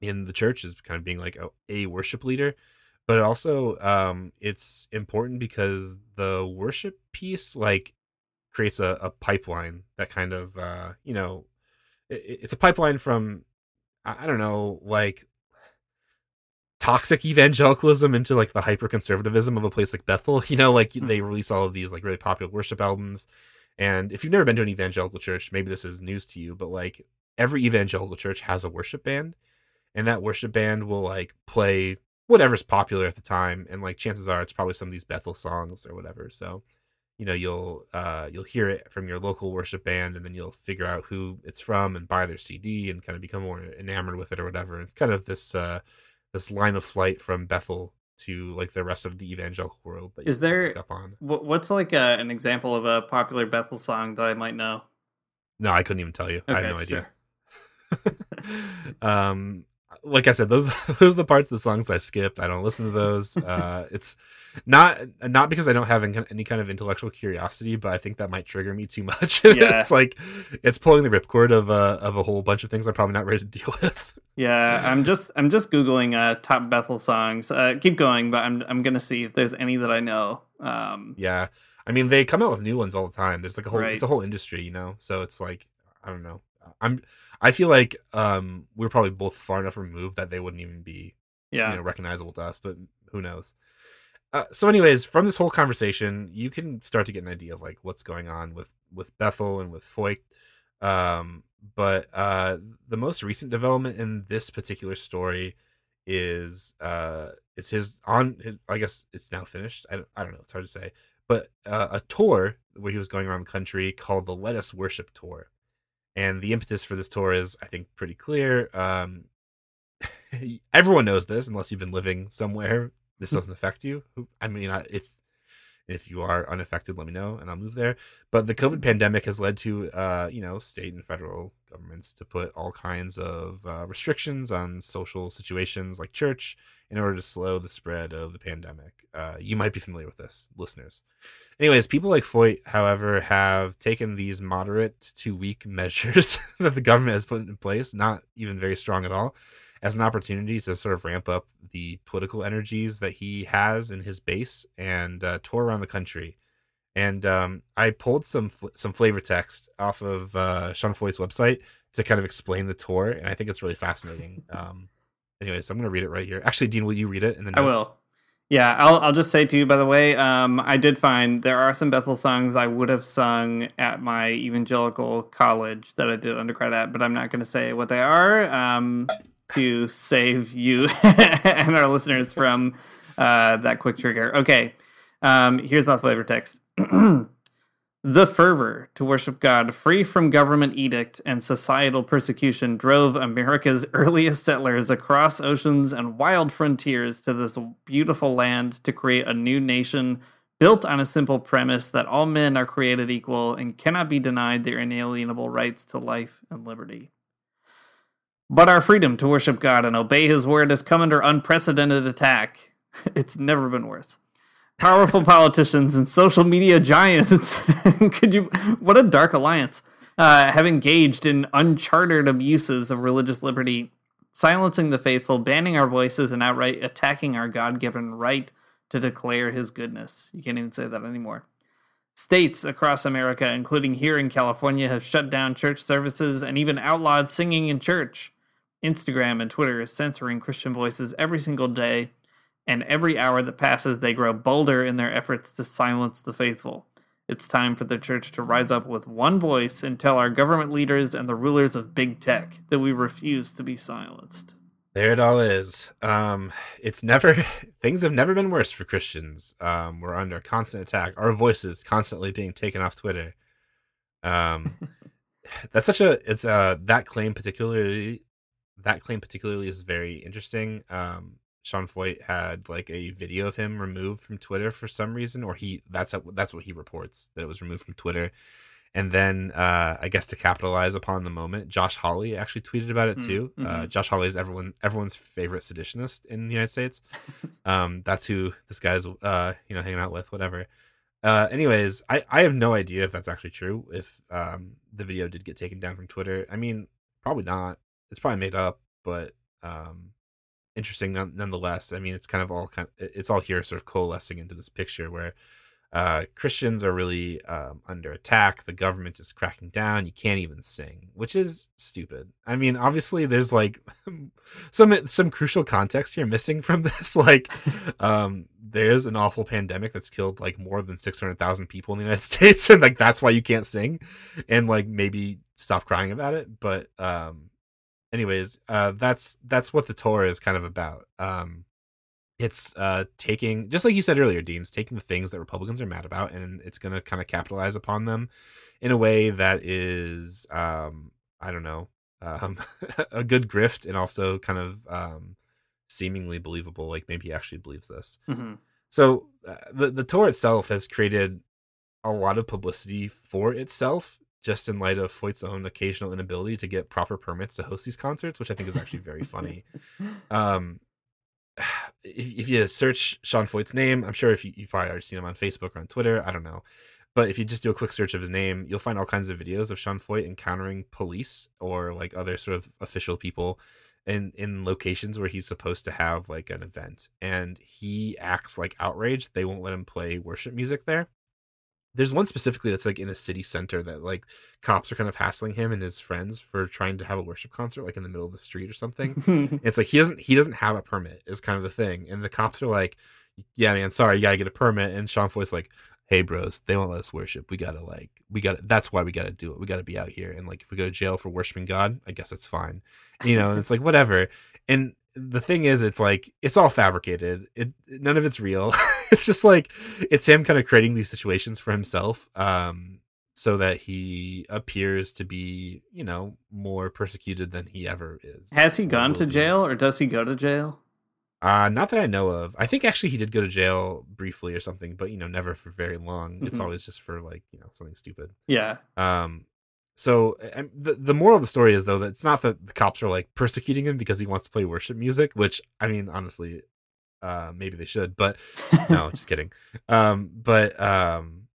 [0.00, 2.54] in the church is kind of being like a, a worship leader,
[3.06, 7.94] but also um it's important because the worship piece like
[8.52, 11.46] creates a, a pipeline that kind of uh you know
[12.10, 13.44] it, it's a pipeline from
[14.04, 15.26] I don't know like
[16.80, 20.42] toxic evangelicalism into like the hyper conservatism of a place like Bethel.
[20.48, 23.26] You know, like they release all of these like really popular worship albums.
[23.78, 26.54] And if you've never been to an evangelical church, maybe this is news to you,
[26.54, 29.36] but like every evangelical church has a worship band,
[29.94, 34.28] and that worship band will like play whatever's popular at the time, and like chances
[34.28, 36.28] are it's probably some of these Bethel songs or whatever.
[36.30, 36.62] So,
[37.18, 40.52] you know, you'll uh you'll hear it from your local worship band, and then you'll
[40.52, 44.16] figure out who it's from and buy their CD and kind of become more enamored
[44.16, 44.80] with it or whatever.
[44.80, 45.80] It's kind of this uh
[46.32, 50.26] this line of flight from Bethel to like the rest of the evangelical world that
[50.26, 51.14] Is there up on.
[51.20, 54.82] what's like a, an example of a popular Bethel song that I might know?
[55.60, 56.42] No, I couldn't even tell you.
[56.48, 57.06] I have Okay, no idea.
[58.04, 58.12] sure.
[59.02, 59.64] um
[60.04, 60.66] like I said, those
[60.98, 62.38] those are the parts of the songs I skipped.
[62.40, 63.36] I don't listen to those.
[63.44, 64.16] Uh it's
[64.66, 68.28] not not because I don't have any kind of intellectual curiosity, but I think that
[68.30, 69.44] might trigger me too much.
[69.44, 69.80] Yeah.
[69.80, 70.18] it's like
[70.62, 73.26] it's pulling the ripcord of a of a whole bunch of things I'm probably not
[73.26, 74.18] ready to deal with.
[74.36, 77.50] Yeah, I'm just I'm just googling uh, top Bethel songs.
[77.50, 80.42] Uh, keep going, but I'm I'm gonna see if there's any that I know.
[80.60, 81.48] Um, Yeah.
[81.86, 83.40] I mean, they come out with new ones all the time.
[83.40, 83.94] There's like a whole Right.
[83.94, 84.96] it's a whole industry, you know.
[84.98, 85.66] So it's like
[86.04, 86.40] I don't know.
[86.80, 87.02] I'm
[87.40, 91.14] I feel like um we're probably both far enough removed that they wouldn't even be
[91.50, 92.76] yeah, you know recognizable to us, but
[93.10, 93.54] who knows.
[94.32, 97.62] Uh, so anyways, from this whole conversation, you can start to get an idea of
[97.62, 100.22] like what's going on with with Bethel and with Feucht.
[100.80, 101.42] Um
[101.74, 105.56] but uh the most recent development in this particular story
[106.06, 109.86] is uh it's his on his, I guess it's now finished.
[109.90, 110.92] I don't, I don't know, it's hard to say.
[111.26, 114.72] But uh, a tour where he was going around the country called the Let Us
[114.72, 115.50] Worship Tour.
[116.18, 118.68] And the impetus for this tour is I think pretty clear.
[118.74, 119.24] Um
[120.74, 124.02] everyone knows this unless you've been living somewhere this doesn't affect you
[124.40, 125.10] i mean if
[125.88, 127.96] if you are unaffected let me know and i'll move there.
[128.30, 132.24] But the covid pandemic has led to uh you know state and federal governments to
[132.24, 136.56] put all kinds of uh, restrictions on social situations like church
[136.90, 138.92] in order to slow the spread of the pandemic.
[139.14, 141.02] Uh you might be familiar with this listeners.
[141.58, 147.14] Anyways people like Feucht however have taken these moderate to weak measures that the government
[147.14, 149.34] has put in place not even very strong at all
[149.82, 154.02] as an opportunity to sort of ramp up the political energies that he has in
[154.02, 156.36] his base and uh, tour around the country.
[156.96, 161.60] And um, I pulled some fl- some flavor text off of uh, Sean Feucht's website
[161.92, 164.42] to kind of explain the tour, and I think it's really fascinating.
[164.50, 164.88] um,
[165.40, 166.42] anyways, I'm gonna read it right here.
[166.44, 167.36] Actually, Dean, will you read it?
[167.36, 167.98] And then I will.
[168.50, 171.58] Yeah, I'll I'll just say to you by the way, um, I did find there
[171.58, 176.36] are some Bethel songs I would have sung at my evangelical college that I did
[176.38, 179.06] undergrad at, but I'm not going to say what they are um,
[179.54, 182.74] to save you and our listeners from
[183.16, 184.34] uh, that quick trigger.
[184.36, 184.72] Okay,
[185.22, 186.60] um, here's the flavor text.
[188.04, 194.44] The fervor to worship God, free from government edict and societal persecution, drove America's earliest
[194.44, 200.20] settlers across oceans and wild frontiers to this beautiful land to create a new nation
[200.60, 204.62] built on a simple premise that all men are created equal and cannot be denied
[204.62, 207.10] their inalienable rights to life and liberty.
[208.50, 212.72] But our freedom to worship God and obey His word has come under unprecedented attack.
[213.14, 214.18] It's never been worse
[214.78, 217.60] powerful politicians and social media giants.
[218.12, 218.44] Could you?
[218.80, 219.82] What a dark alliance.
[220.16, 223.92] Uh, have engaged in unchartered abuses of religious liberty,
[224.32, 228.50] silencing the faithful, banning our voices, and outright attacking our God given right
[228.88, 230.30] to declare his goodness.
[230.32, 231.46] You can't even say that anymore.
[232.16, 237.30] States across America, including here in California, have shut down church services and even outlawed
[237.30, 238.32] singing in church.
[238.82, 242.10] Instagram and Twitter is censoring Christian voices every single day
[242.66, 246.86] and every hour that passes, they grow bolder in their efforts to silence the faithful.
[247.26, 250.70] It's time for the church to rise up with one voice and tell our government
[250.70, 254.54] leaders and the rulers of big tech that we refuse to be silenced.
[254.92, 255.90] There it all is.
[256.02, 257.34] Um, it's never
[257.80, 259.54] things have never been worse for Christians.
[259.60, 261.14] Um, we're under constant attack.
[261.16, 263.34] Our voices constantly being taken off Twitter.
[264.22, 264.76] Um,
[265.72, 268.22] that's such a it's uh that claim particularly
[268.82, 270.84] that claim particularly is very interesting.
[270.90, 275.42] Um, Sean Feucht had like a video of him removed from Twitter for some reason,
[275.44, 278.30] or he that's a, that's what he reports that it was removed from Twitter.
[278.94, 283.08] And then uh, I guess to capitalize upon the moment, Josh Hawley actually tweeted about
[283.10, 283.52] it Mm, too.
[283.58, 283.88] Uh, mhm.
[283.90, 287.02] Josh Hawley is everyone everyone's favorite seditionist in the United States.
[287.66, 290.66] um, that's who this guy's uh, you know hanging out with, whatever.
[291.22, 293.84] Uh, anyways, I, I have no idea if that's actually true.
[293.92, 296.86] If um, the video did get taken down from Twitter, I mean,
[297.22, 297.78] probably not.
[298.10, 300.10] It's probably made up, but um,
[300.76, 301.92] interesting nonetheless.
[301.92, 302.88] I mean, it's kind of all kind.
[302.98, 305.34] It's all here, sort of coalescing into this picture where
[305.90, 308.64] uh, Christians are really um, under attack.
[308.64, 310.04] The government is cracking down.
[310.04, 312.30] You can't even sing, which is stupid.
[312.46, 313.80] I mean, obviously, there's like
[314.70, 317.16] some some crucial context here missing from this.
[317.16, 317.50] Like,
[318.00, 321.98] um, there's an awful pandemic that's killed like more than six hundred thousand people in
[321.98, 324.00] the United States, and like that's why you can't sing,
[324.48, 326.60] and like maybe stop crying about it.
[326.60, 327.47] But um,
[328.12, 331.06] anyways, uh, that's that's what the tour is kind of about.
[331.18, 331.64] Um,
[332.38, 335.82] it's uh taking just like you said earlier, Dean, it's taking the things that Republicans
[335.82, 338.28] are mad about, and it's going to kind of capitalize upon them
[338.80, 341.88] in a way that is, um, I don't know,
[342.22, 342.58] um,
[343.12, 345.36] a good grift and also kind of um,
[345.88, 346.88] seemingly believable.
[346.88, 348.18] Like maybe he actually believes this.
[348.26, 348.54] hmm
[348.90, 351.40] So uh, the the tour itself has created
[352.04, 356.66] a lot of publicity for itself, just in light of Feucht's own occasional inability to
[356.66, 359.64] get proper permits to host these concerts, which I think is actually very funny.
[360.30, 360.80] Um,
[362.04, 365.18] if, if you search Sean Feucht's name, I'm sure if you, you've probably already seen
[365.18, 366.62] him on Facebook or on Twitter, I don't know.
[367.16, 369.28] But if you just do a quick search of his name, you'll find all kinds
[369.28, 373.58] of videos of Sean Foyt encountering police or like other sort of official people
[374.08, 378.74] in in locations where he's supposed to have like an event and he acts like
[378.80, 381.08] outraged they won't let him play worship music there
[381.98, 384.24] there's one specifically that's like in a city center that like
[384.62, 387.50] cops are kind of hassling him and his friends for trying to have a worship
[387.50, 389.60] concert like in the middle of the street or something.
[389.64, 392.22] It's like he doesn't he doesn't have a permit is kind of the thing and
[392.22, 392.96] the cops are like
[393.56, 395.70] yeah man sorry you gotta get a permit and sean Feucht's like
[396.06, 397.50] hey bros they won't let us worship.
[397.50, 399.58] We gotta like we gotta that's why we gotta do it.
[399.58, 402.00] We gotta be out here and like if we go to jail for worshiping god
[402.06, 402.80] i guess it's fine
[403.24, 404.28] you know and it's like whatever
[404.68, 408.72] and the thing is it's like it's all fabricated it none of it's real
[409.12, 409.70] it's just like
[410.10, 413.00] it's him kind of creating these situations for himself um
[413.34, 418.76] so that he appears to be you know more persecuted than he ever is Has
[418.76, 419.32] he gone to be.
[419.32, 420.80] jail or does he go to jail?
[421.40, 422.56] Uh, not that I know of.
[422.58, 425.54] I think actually he did go to jail briefly or something, but you know, never
[425.54, 426.40] for very long.
[426.44, 426.62] It's Mhm.
[426.64, 428.30] always just for like you know something stupid.
[428.48, 428.78] Yeah.
[428.96, 429.44] Um,
[429.98, 432.72] so and the the moral of the story is though that it's not that the
[432.72, 436.08] cops are like persecuting him because he wants to play worship music, which I mean
[436.08, 436.62] honestly,
[437.20, 438.36] uh, maybe they should, but
[438.90, 439.50] no, just kidding.
[439.88, 441.48] Um, but um,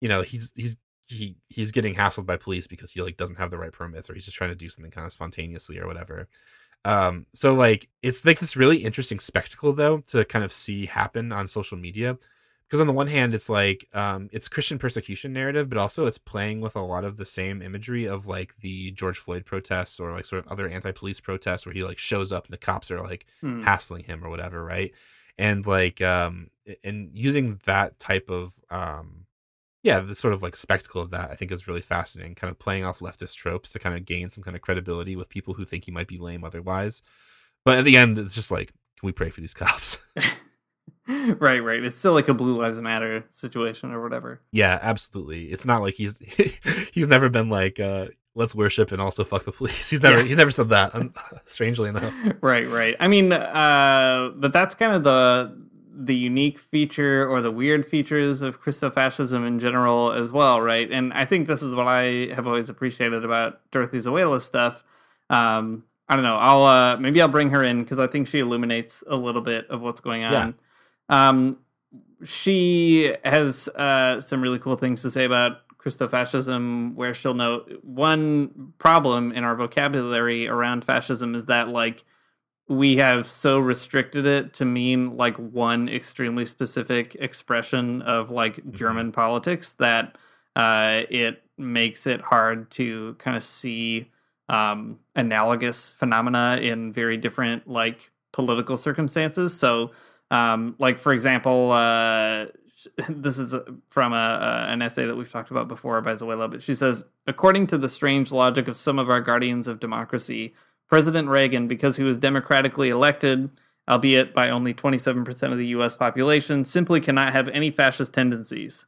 [0.00, 3.50] you know, he's he's he he's getting hassled by police because he like doesn't have
[3.50, 6.28] the right permits or he's just trying to do something kind of spontaneously or whatever.
[6.86, 11.30] Um, so like it's like this really interesting spectacle though to kind of see happen
[11.30, 12.16] on social media.
[12.72, 16.16] Because on the one hand, it's like um, it's Christian persecution narrative, but also it's
[16.16, 20.10] playing with a lot of the same imagery of like the George Floyd protests or
[20.10, 23.02] like sort of other anti-police protests where he like shows up and the cops are
[23.02, 23.60] like Hmm.
[23.62, 24.90] hassling him or whatever, right?
[25.36, 26.48] And like um
[26.82, 29.26] and using that type of um
[29.82, 32.58] yeah, the sort of like spectacle of that I think is really fascinating, kind of
[32.58, 35.66] playing off leftist tropes to kind of gain some kind of credibility with people who
[35.66, 37.02] think he might be lame otherwise.
[37.66, 39.98] But at the end it's just like, can we pray for these cops?
[41.40, 41.82] right, right.
[41.82, 44.40] It's still like a Blue Lives Matter situation or whatever.
[44.52, 45.46] Yeah, absolutely.
[45.46, 46.18] It's not like he's
[46.92, 49.90] he's never been like uh let's worship and also fuck the police.
[49.90, 50.24] He's never Yeah.
[50.24, 50.92] he's never said that.
[51.44, 52.14] strangely enough.
[52.40, 52.96] right, right.
[52.98, 55.54] I mean, uh, but that's kind of the
[55.94, 60.90] the unique feature or the weird features of Christofascism in general as well, right?
[60.90, 64.82] And I think this is what I have always appreciated about Dorothee Sölle's stuff.
[65.28, 66.36] Um, I don't know.
[66.36, 69.66] I'll uh, maybe I'll bring her in because I think she illuminates a little bit
[69.68, 70.54] of what's going on.
[71.12, 71.58] Um,
[72.24, 78.72] she has uh, some really cool things to say about Christofascism, where she'll note one
[78.78, 82.04] problem in our vocabulary around fascism is that like
[82.68, 89.12] we have so restricted it to mean like one extremely specific expression of like German
[89.12, 90.16] politics that
[90.56, 94.10] uh, it makes it hard to kind of see
[94.48, 99.52] um, analogous phenomena in very different like political circumstances.
[99.52, 99.90] So,
[100.32, 102.46] um, like for example, uh,
[103.08, 106.50] this is uh, from a, a, an essay that we've talked about before by Sölle,
[106.50, 110.54] but she says, according to the strange logic of some of our guardians of democracy,
[110.88, 113.50] President Reagan, because he was democratically elected,
[113.88, 118.86] albeit by only 27% of the US population, simply cannot have any fascist tendencies.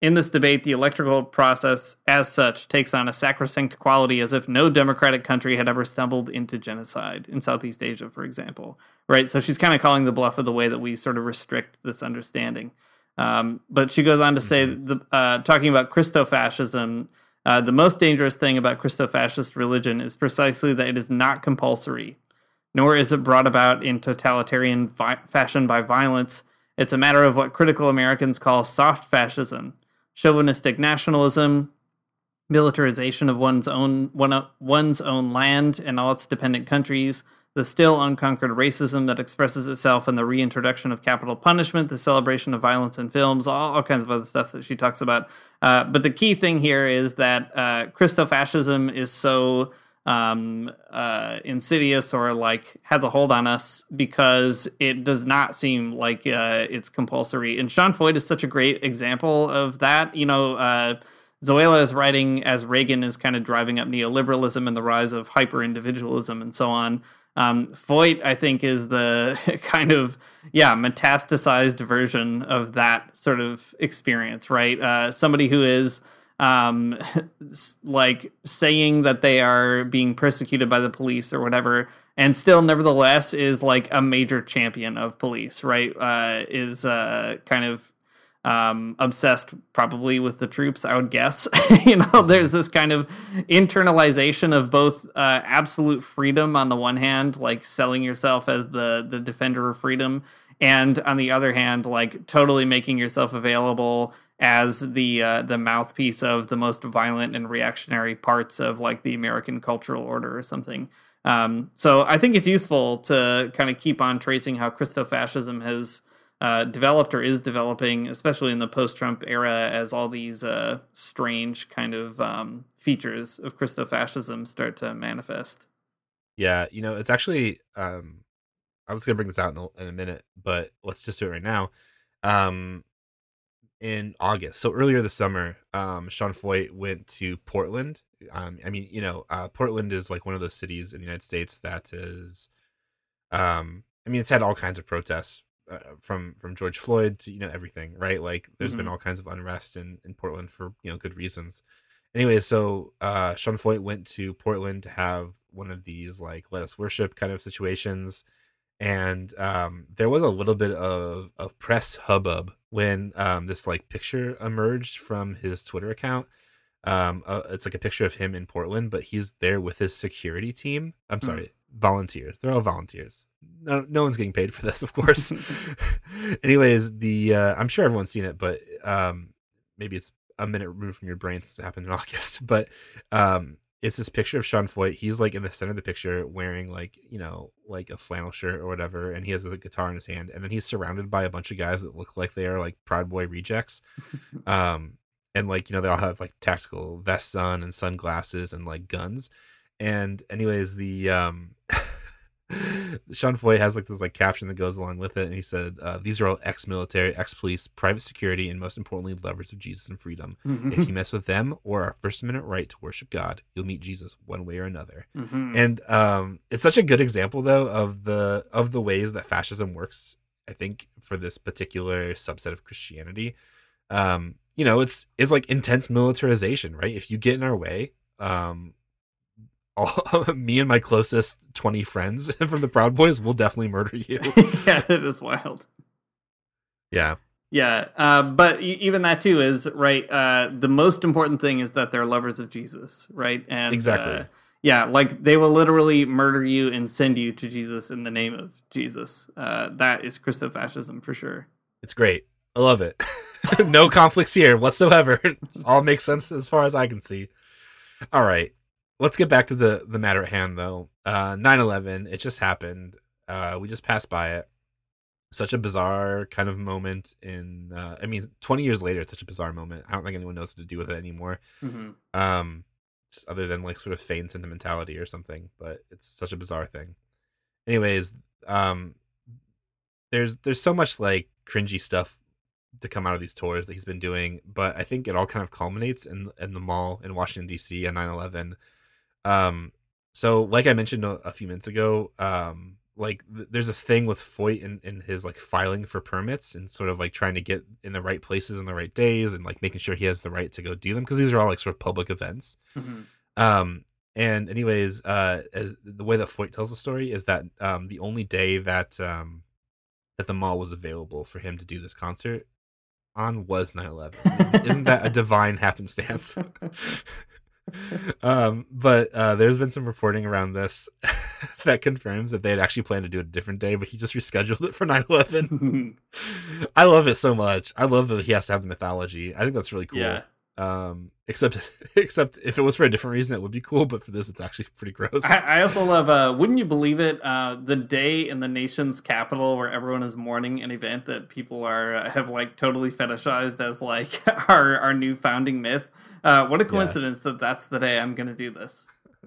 [0.00, 4.48] In this debate, the electoral process, as such, takes on a sacrosanct quality as if
[4.48, 8.78] no democratic country had ever stumbled into genocide in Southeast Asia, for example.
[9.08, 9.28] Right?
[9.28, 11.78] So she's kind of calling the bluff of the way that we sort of restrict
[11.82, 12.70] this understanding.
[13.16, 17.08] Um, but she goes on to say, the, uh, talking about Christofascism,
[17.44, 22.16] uh, the most dangerous thing about Christofascist religion is precisely that it is not compulsory,
[22.72, 26.44] nor is it brought about in totalitarian vi- fashion by violence.
[26.76, 29.74] It's a matter of what critical Americans call soft fascism,
[30.18, 31.70] chauvinistic nationalism,
[32.48, 37.22] militarization of one's own one, one's own land and all its dependent countries,
[37.54, 42.52] the still unconquered racism that expresses itself in the reintroduction of capital punishment, the celebration
[42.52, 45.28] of violence in films, all, all kinds of other stuff that she talks about.
[45.62, 49.68] Uh, but the key thing here is that uh, Christofascism is so
[50.08, 55.92] um, uh, insidious or like has a hold on us because it does not seem
[55.92, 57.58] like uh, it's compulsory.
[57.58, 60.16] And Sean Feucht is such a great example of that.
[60.16, 60.96] You know, uh,
[61.44, 65.28] Sölle is writing as Reagan is kind of driving up neoliberalism and the rise of
[65.28, 67.02] hyper individualism and so on.
[67.36, 70.16] Um, Feucht, I think, is the kind of
[70.52, 74.80] yeah metastasized version of that sort of experience, right?
[74.80, 76.00] Uh, somebody who is
[76.38, 76.98] um,
[77.84, 83.32] like saying that they are being persecuted by the police or whatever, and still, nevertheless,
[83.32, 85.96] is like a major champion of police, right?
[85.96, 87.92] Uh, is uh, kind of
[88.44, 91.46] um, obsessed probably with the troops, I would guess.
[91.86, 93.08] you know, there's this kind of
[93.48, 99.06] internalization of both uh, absolute freedom on the one hand, like selling yourself as the
[99.08, 100.22] the defender of freedom,
[100.60, 106.22] and on the other hand, like totally making yourself available as the uh, the mouthpiece
[106.22, 110.88] of the most violent and reactionary parts of like the American cultural order or something.
[111.24, 116.02] Um, so I think it's useful to kind of keep on tracing how Christofascism has
[116.40, 121.68] uh, developed or is developing, especially in the post-Trump era, as all these uh, strange
[121.68, 125.66] kind of um, features of Christofascism start to manifest.
[126.36, 128.20] Yeah, you know, it's actually um
[128.86, 131.26] I was gonna bring this out in a, in a minute, but let's just do
[131.26, 131.70] it right now.
[132.22, 132.84] Um
[133.80, 138.02] in August, so earlier this summer, um Sean Feucht went to Portland.
[138.32, 141.06] Um I mean, you know, uh Portland is like one of those cities in the
[141.06, 142.48] United States that is
[143.32, 147.32] um I mean, it's had all kinds of protests uh, from from George Floyd to
[147.32, 148.22] you know everything, right?
[148.22, 148.90] Like there's been Mhm.
[148.90, 151.62] all kinds of unrest in in Portland for, you know, good reasons.
[152.14, 156.62] Anyway, so uh Sean Feucht went to Portland to have one of these like let
[156.62, 158.24] us worship kind of situations
[158.80, 163.88] and um there was a little bit of of press hubbub when um this like
[163.88, 166.26] picture emerged from his Twitter account.
[166.84, 169.96] Um uh, it's like a picture of him in Portland, but he's there with his
[169.96, 170.94] security team.
[171.10, 171.26] I'm Hmm.
[171.26, 172.38] sorry, volunteers.
[172.38, 173.26] They're all volunteers.
[173.62, 175.32] No no one's getting paid for this, of course.
[176.44, 179.30] Anyways, the uh I'm sure everyone's seen it, but um
[179.76, 182.46] maybe it's a minute removed from your brain since it happened in August.
[182.46, 182.68] But
[183.10, 184.94] um it's this picture of Sean Feucht.
[184.94, 188.32] He's like in the center of the picture wearing like, you know, like a flannel
[188.32, 191.10] shirt or whatever, and he has a guitar in his hand, and then he's surrounded
[191.10, 193.80] by a bunch of guys that look like they are like Proud Boy rejects.
[194.46, 194.94] um
[195.34, 198.88] and like, you know, they all have like tactical vests on and sunglasses and like
[198.88, 199.30] guns.
[199.78, 201.54] And anyways, the um
[203.12, 205.76] Sean Feucht has like this like caption that goes along with it, and he said,
[205.82, 210.00] uh, "These are all ex-military, ex-police, private security, and most importantly, lovers of Jesus and
[210.00, 210.36] freedom.
[210.44, 213.80] if you mess with them or our First Amendment right to worship God, you'll meet
[213.80, 215.56] Jesus one way or another." Mhm.
[215.56, 219.74] And um, it's such a good example, though, of the of the ways that fascism
[219.74, 220.16] works
[220.48, 223.34] I think for this particular subset of Christianity,
[223.90, 226.94] um, you know, it's it's like intense militarization, right?
[226.94, 228.72] If you get in our way, um,
[229.78, 234.18] all, me and my closest twenty friends from the Proud Boys will definitely murder you.
[234.66, 235.66] yeah, it is wild.
[236.90, 237.16] Yeah.
[237.50, 240.08] Yeah, uh, but even that too is right.
[240.10, 243.42] Uh, the most important thing is that they're lovers of Jesus, right?
[243.48, 244.12] And Exactly.
[244.12, 244.24] uh,
[244.60, 248.34] yeah, like they will literally murder you and send you to Jesus in the name
[248.34, 249.30] of Jesus.
[249.34, 251.46] Uh, that is Christofascism for sure.
[251.82, 252.26] It's great.
[252.54, 253.02] I love it.
[253.66, 255.18] no conflicts here whatsoever.
[255.64, 257.28] All makes sense as far as I can see.
[258.12, 258.52] All right.
[259.00, 260.88] Let's get back to the the matter at hand though.
[261.04, 262.96] Uh 9/11, it just happened.
[263.28, 264.48] Uh we just passed by it.
[265.30, 269.22] Such a bizarre kind of moment in uh I mean 20 years later it's such
[269.22, 269.84] a bizarre moment.
[269.88, 271.40] I don't think anyone knows what to do with it anymore.
[271.62, 271.90] Mm-hmm.
[272.18, 272.64] Um
[273.26, 276.94] other than like sort of feigned sentimentality or something, but it's such a bizarre thing.
[277.66, 278.14] Anyways,
[278.46, 278.94] um
[280.10, 282.18] there's there's so much like cringy stuff
[282.80, 285.26] to come out of these tours that he's been doing, but I think it all
[285.26, 287.86] kind of culminates in in the mall in Washington D.C.
[287.86, 288.54] on 9/11.
[289.28, 289.72] Um,
[290.12, 294.06] so like I mentioned a, a few minutes ago, um, like th- there's this thing
[294.06, 297.40] with Feucht in, in his like filing for permits and sort of like trying to
[297.40, 300.22] get in the right places in the right days and like making sure he has
[300.22, 302.56] the right to go do them because these are all like sort of public events.
[302.76, 303.02] Mm-hmm.
[303.36, 303.84] Um,
[304.16, 308.00] and anyways, uh, as the way that Feucht tells the story is that um, the
[308.00, 309.42] only day that um,
[310.16, 312.48] that the mall was available for him to do this concert
[313.14, 314.66] on was 9/11.
[314.66, 316.34] Isn't that a divine happenstance?
[318.22, 320.88] um, but uh, there's been some reporting around this
[321.64, 323.96] that confirms that they had actually planned to do it a different day, but he
[323.96, 325.96] just rescheduled it for 9/11.
[326.76, 327.72] I love it so much.
[327.76, 329.34] I love that he has to have the mythology.
[329.34, 330.00] I think that's really cool.
[330.00, 330.22] Yeah.
[330.58, 333.86] Um, except except if it was for a different reason, it would be cool.
[333.86, 335.24] But for this, it's actually pretty gross.
[335.24, 336.10] I, I also love.
[336.10, 337.20] Uh, wouldn't you believe it?
[337.24, 341.62] Uh, the day in the nation's capital where everyone is mourning an event that people
[341.64, 345.90] are uh, have like totally fetishized as like our our new founding myth.
[346.24, 348.86] Uh, what a coincidence that that's the day I'm gonna do this.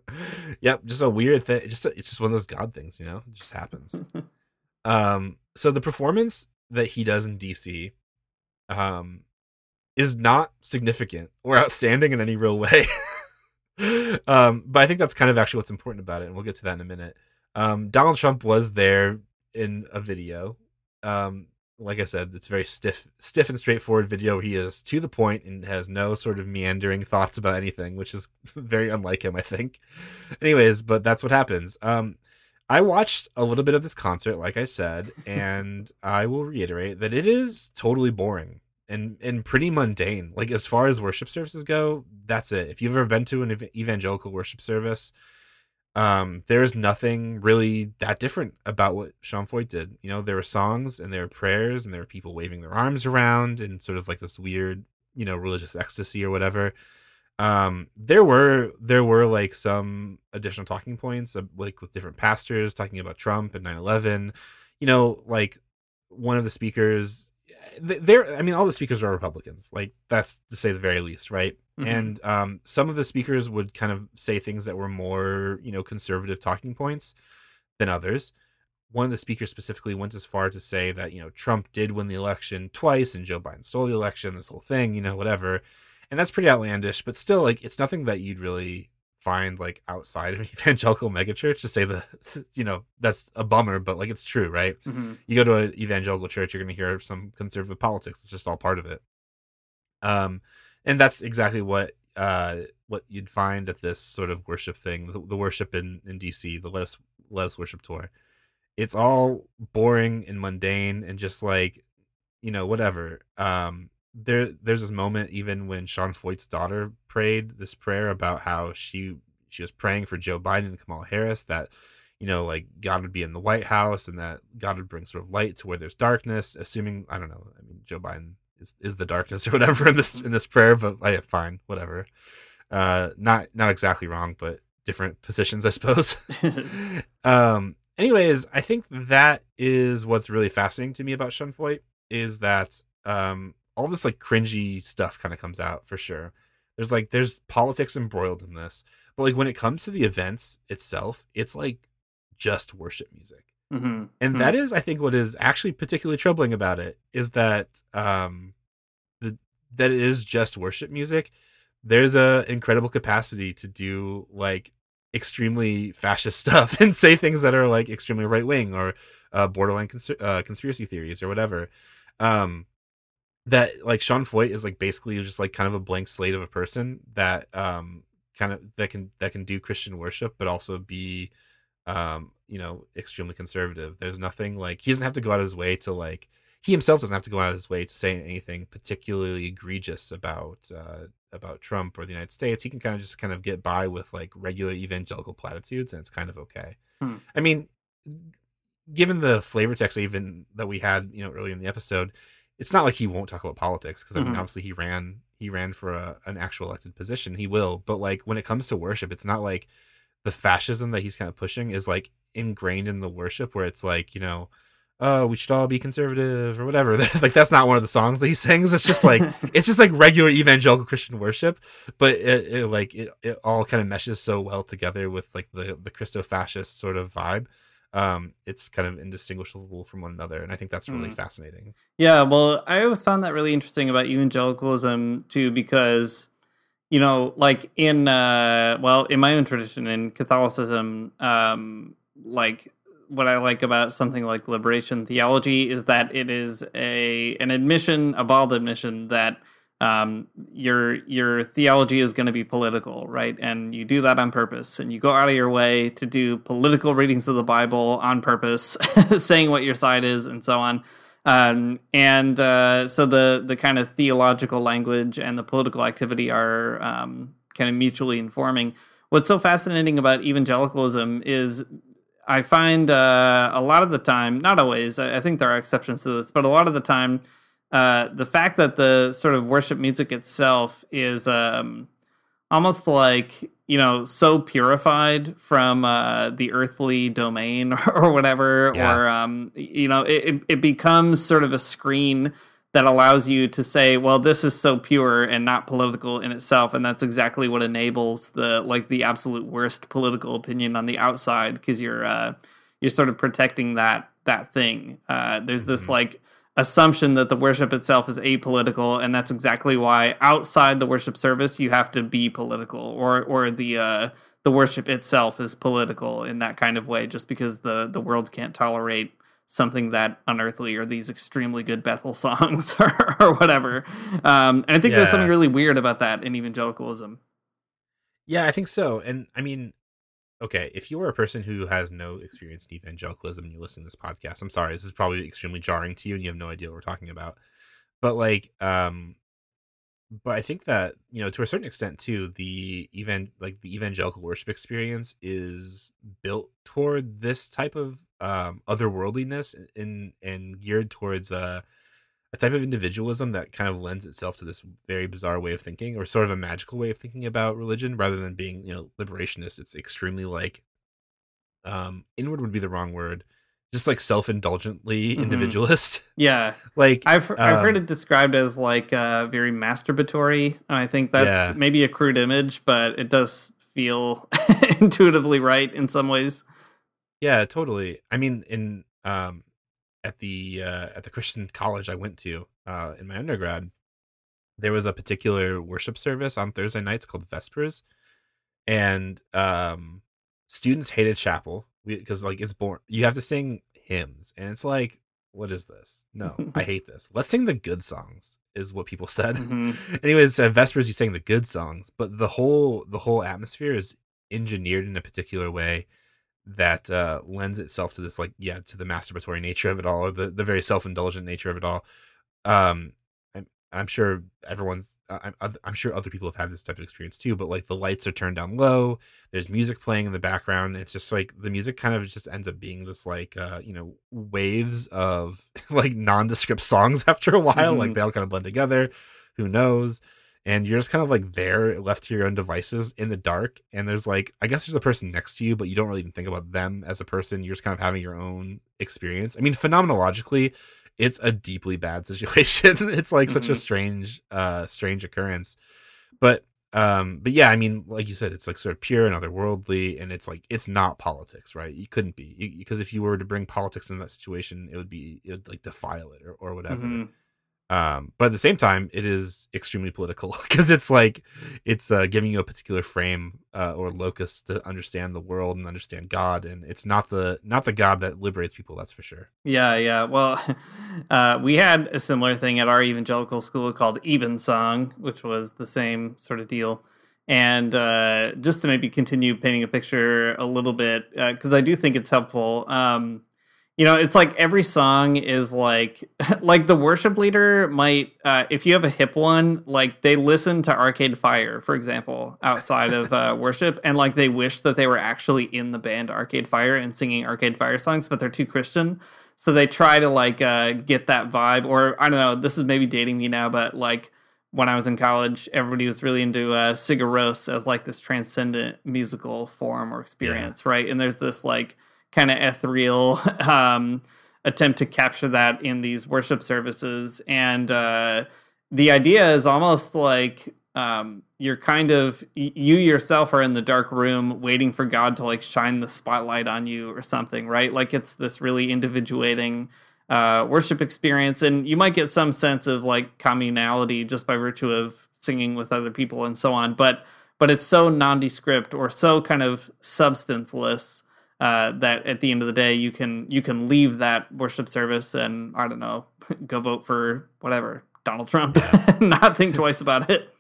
[0.62, 1.68] yep, just a weird thing.
[1.68, 3.18] Just it's just one of those god things, you know.
[3.18, 3.96] It just happens.
[4.86, 7.92] um, so the performance that he does in DC,
[8.70, 9.22] um,
[9.96, 12.88] is not significant or outstanding in any real way.
[14.28, 16.56] um, but I think that's kind of actually what's important about it, and we'll get
[16.56, 17.18] to that in a minute.
[17.56, 19.20] Um, Donald Trump was there
[19.54, 20.58] in a video.
[21.04, 21.48] Um,
[21.82, 24.40] like I said, it's very stiff, stiff and straightforward video.
[24.40, 28.14] He is to the point and has no sort of meandering thoughts about anything, which
[28.14, 29.80] is very unlike him, I think.
[30.42, 31.78] Anyways, but that's what happens.
[31.82, 32.18] Um,
[32.70, 37.00] I watched a little bit of this concert, like I said, and I will reiterate
[37.00, 40.34] that it is totally boring and and pretty mundane.
[40.36, 42.70] Like as far as worship services go, that's it.
[42.70, 45.12] If you've ever been to an ev- evangelical worship service,
[45.96, 49.98] um, there is nothing really that different about what Sean Feucht did.
[50.02, 52.74] You know, there were songs and there were prayers and there were people waving their
[52.74, 54.86] arms around and sort of like this weird,
[55.16, 56.74] you know, religious ecstasy or whatever.
[57.40, 62.74] Um, there were there were like some additional talking points, uh, like with different pastors
[62.74, 64.34] talking about Trump and 9/11.
[64.80, 65.58] You know, like
[66.10, 67.30] one of the speakers
[67.80, 71.32] there i mean all the speakers are republicans like that's to say the very least
[71.32, 71.88] right Mhm.
[71.88, 75.72] and um some of the speakers would kind of say things that were more you
[75.72, 77.14] know conservative talking points
[77.80, 78.34] than others
[78.92, 81.92] one of the speakers specifically went as far to say that you know trump did
[81.92, 85.16] win the election twice and joe biden stole the election this whole thing you know
[85.16, 85.62] whatever
[86.10, 90.34] and that's pretty outlandish but still like it's nothing that you'd really find like outside
[90.34, 92.06] of evangelical megachurch to say that
[92.54, 95.18] you know that's a bummer but like it's true right Mhm.
[95.28, 98.48] you go to an evangelical church you're going to hear some conservative politics it's just
[98.48, 99.02] all part of it
[100.02, 100.42] um
[100.86, 102.58] and that's exactly what uh
[102.88, 106.62] what you'd find at this sort of worship thing the, the worship in in dc
[106.62, 106.98] the let us
[107.32, 108.10] let us worship tour.
[108.78, 111.84] It's all boring and mundane and just like
[112.42, 113.22] you know whatever.
[113.38, 118.74] Um there there's this moment even when Sean Feucht's daughter prayed this prayer about how
[118.74, 119.16] she
[119.50, 121.70] she was praying for Joe Biden and Kamala Harris that
[122.20, 125.06] you know like God would be in the White House and that God would bring
[125.06, 128.34] sort of light to where there's darkness assuming I don't know I mean Joe Biden
[128.62, 132.06] is, is the darkness or whatever in this in this prayer but I fine whatever.
[132.70, 136.18] Uh not not exactly wrong but different positions I suppose.
[137.24, 142.40] Um anyways i think that is what's really fascinating to me about Sean Feucht is
[142.40, 146.34] that um all this like cringy stuff kind of comes out for sure.
[146.78, 148.84] There's like there's politics embroiled in this
[149.16, 151.90] but like when it comes to the events itself it's like
[152.38, 154.10] just worship music Mhm.
[154.20, 154.40] and Mhm.
[154.40, 158.54] that is i think what is actually particularly troubling about it is that um
[159.22, 159.38] the
[159.76, 161.32] that it is just worship music
[161.84, 164.72] there's a incredible capacity to do like
[165.14, 168.94] extremely fascist stuff and say things that are like extremely right wing or
[169.34, 171.70] uh, borderline cons- uh, conspiracy theories or whatever.
[172.20, 172.66] Um,
[173.48, 176.42] that like Sean Feucht is like basically just like kind of a blank slate of
[176.42, 178.04] a person that um
[178.38, 181.32] kind of that can that can do Christian worship but also be
[181.88, 183.96] um you know extremely conservative.
[184.00, 186.28] There's nothing like he doesn't have to go out of his way to like
[186.62, 190.12] he himself doesn't have to go out of his way to say anything particularly egregious
[190.12, 192.62] about uh, about Trump or the United States.
[192.62, 196.00] He can kind of just kind of get by with like regular evangelical platitudes, and
[196.02, 196.76] it's kind of okay.
[197.02, 197.16] Hmm.
[197.36, 197.68] I mean,
[198.94, 202.12] given the flavor text even that we had, you know, earlier in the episode,
[202.60, 204.38] it's not like he won't talk about politics because I mean, Mhm.
[204.40, 207.34] obviously he ran he ran for a, an actual elected position.
[207.34, 209.68] He will, but like when it comes to worship, it's not like
[210.24, 213.84] the fascism that he's kind of pushing is like ingrained in the worship where it's
[213.84, 214.50] like you know
[215.04, 216.96] oh we should all be conservative or whatever.
[217.22, 218.72] Like that's not one of the songs that he sings.
[218.74, 219.22] It's just like
[219.54, 221.60] it's just like regular evangelical christian worship
[221.98, 225.50] but it, it like it, it all kind of meshes so well together with like
[225.54, 227.48] the the christo-fascist sort of vibe.
[227.94, 231.16] Um it's kind of indistinguishable from one another and i think that's really Mm.
[231.16, 231.74] fascinating.
[231.98, 236.28] Yeah, well, I always found that really interesting about evangelicalism too, because
[236.90, 242.72] you know, like in uh, well, in my own tradition in Catholicism, um, like
[243.08, 248.16] what I like about something like liberation theology is that it is a an admission,
[248.16, 249.42] a bald admission that
[249.82, 253.36] um, your your theology is going to be political, right?
[253.42, 256.38] And you do that on purpose, and you go out of your way to do
[256.38, 258.78] political readings of the Bible on purpose,
[259.18, 260.84] saying what your side is, and so on.
[261.26, 266.82] Um, and uh, so the the kind of theological language and the political activity are
[266.82, 268.76] um, kind of mutually informing.
[269.10, 271.66] What's so fascinating about evangelicalism is
[272.28, 275.58] I find uh, a lot of the time, not always, I, I think there are
[275.58, 277.22] exceptions to this, but a lot of the time,
[277.72, 281.88] uh, the fact that the sort of worship music itself is um,
[282.50, 288.94] almost like you know so purified from uh, the earthly domain or whatever, Yeah.
[288.96, 292.34] or um, you know it, it- it becomes sort of a screen
[292.74, 296.74] that allows you to say, well, this is so pure and not political in itself,
[296.74, 301.56] and that's exactly what enables the like the absolute worst political opinion on the outside
[301.56, 302.34] because you're uh,
[302.80, 305.00] you're sort of protecting that that thing.
[305.10, 305.90] Uh, there's this Mhm.
[305.90, 306.22] like
[306.58, 311.60] assumption that the worship itself is apolitical, and that's exactly why outside the worship service
[311.60, 314.10] you have to be political, or or the uh,
[314.44, 318.32] the worship itself is political in that kind of way, just because the the world
[318.32, 319.12] can't tolerate
[319.52, 323.84] something that unearthly or these extremely good Bethel songs or, or whatever.
[324.24, 327.20] Um, and I think there's something really weird about that in evangelicalism.
[328.26, 329.02] Yeah, I think so.
[329.02, 329.74] And I mean,
[330.42, 333.84] okay, if you are a person who has no experience in evangelicalism and you listen
[333.84, 336.38] to this podcast, I'm sorry, this is probably extremely jarring to you and you have
[336.38, 337.38] no idea what we're talking about.
[338.02, 339.16] But like, um,
[340.24, 343.74] but I think that you know to a certain extent too, the even like the
[343.74, 345.92] evangelical worship experience is
[346.22, 351.62] built toward this type of um otherworldliness and and geared towards uh
[352.34, 355.60] a type of individualism that kind of lends itself to this very bizarre way of
[355.60, 358.74] thinking or sort of a magical way of thinking about religion rather than being you
[358.74, 360.62] know liberationist it's extremely like
[361.66, 363.24] um inward would be the wrong word
[363.74, 365.24] just like self-indulgently Mhm.
[365.24, 370.78] individualist Yeah, like I've I've heard um, it described as like uh, very masturbatory, and
[370.78, 371.54] I think that's Yeah.
[371.56, 374.28] maybe a crude image, but it does feel
[374.80, 376.44] intuitively right in some ways.
[377.22, 378.00] Yeah, totally.
[378.12, 379.44] I mean, in um
[380.04, 383.72] at the uh at the Christian college I went to uh in my undergrad,
[384.58, 387.84] there was a particular worship service on Thursday nights called Vespers.
[388.68, 390.02] And um
[390.48, 395.00] students hated chapel because like it's born you have to sing hymns and it's like
[395.34, 396.06] what is this?
[396.14, 397.10] No, I hate this.
[397.14, 399.38] Let's sing the good songs is what people said.
[399.38, 400.04] Mhm.
[400.04, 403.96] Anyways, at Vespers you sang the good songs, but the whole the whole atmosphere is
[404.32, 405.86] engineered in a particular way
[406.58, 410.02] that uh lends itself to this like yeah to the masturbatory nature of it all
[410.06, 411.86] or the, the very self-indulgent nature of it all
[412.46, 412.94] um
[413.36, 416.84] i'm, I'm sure everyone's uh, I'm, I'm sure other people have had this type of
[416.84, 419.00] experience too but like the lights are turned down low
[419.32, 422.48] there's music playing in the background it's just like the music kind of just ends
[422.48, 427.76] up being this like uh you know waves of like nondescript songs after a while
[427.76, 427.96] like Mhm.
[427.96, 428.90] they all kind of blend together
[429.38, 430.02] who knows
[430.46, 433.62] and you're just kind of like there left to your own devices in the dark
[433.72, 436.00] and there's like i guess there's a person next to you but you don't really
[436.00, 437.44] even think about them as a person.
[437.44, 439.36] You're just kind of having your own experience.
[439.38, 440.54] I mean phenomenologically
[440.98, 442.76] it's a deeply bad situation.
[442.90, 443.58] It's like such a Mhm.
[443.58, 445.58] strange uh strange occurrence.
[446.20, 449.14] But um but yeah i mean like you said it's like sort of pure and
[449.14, 451.74] otherworldly and it's like it's not politics right?
[451.74, 452.56] You couldn't be.
[452.58, 455.48] Because if you were to bring politics into that situation it would be it would
[455.50, 456.86] like defile it or, or whatever.
[456.86, 457.10] Mhm.
[457.72, 461.24] Um, but at the same time, it is extremely political because it's like
[461.64, 465.66] it's uh, giving you a particular frame uh, or locus to understand the world and
[465.66, 468.76] understand God, and it's not the not the God that liberates people.
[468.76, 469.30] That's for sure.
[469.46, 470.04] Yeah, yeah.
[470.04, 470.44] Well,
[471.10, 475.66] uh, we had a similar thing at our evangelical school called Evensong, which was the
[475.66, 476.84] same sort of deal.
[477.30, 481.78] And uh, just to maybe continue painting a picture a little bit, because I do
[481.78, 482.66] think it's helpful.
[482.68, 483.22] Um,
[483.82, 486.08] you know it's like every song is like
[486.42, 490.62] like the worship leader might uh, if you have a hip one like they listen
[490.62, 494.86] to arcade fire for example outside of uh, worship and like they wish that they
[494.86, 498.46] were actually in the band arcade fire and singing arcade fire songs but they're too
[498.46, 499.02] christian
[499.36, 502.66] so they try to like uh, get that vibe or i don't know this is
[502.66, 504.12] maybe dating me now but like
[504.52, 508.78] when i was in college everybody was really into uh, Sigur as like this transcendent
[508.86, 510.70] musical form or experience yeah.
[510.70, 511.76] right and there's this like
[512.12, 514.02] kind of ethereal um,
[514.44, 517.22] attempt to capture that in these worship services.
[517.28, 518.26] And uh,
[518.72, 523.92] the idea is almost like um, you're kind of you yourself are in the dark
[523.92, 527.74] room waiting for God to like shine the spotlight on you or something, right?
[527.74, 529.70] Like it's this really individuating
[530.10, 534.72] uh, worship experience, and you might get some sense of like communality just by virtue
[534.72, 536.74] of singing with other people and so on.
[536.74, 537.06] But
[537.38, 541.04] but it's so nondescript or so kind of substanceless
[541.42, 544.70] uh, that at the end of the day you can you can leave that worship
[544.70, 546.06] service and I don't know
[546.46, 548.58] go vote for whatever Donald Trump,
[549.02, 550.34] not think twice about it.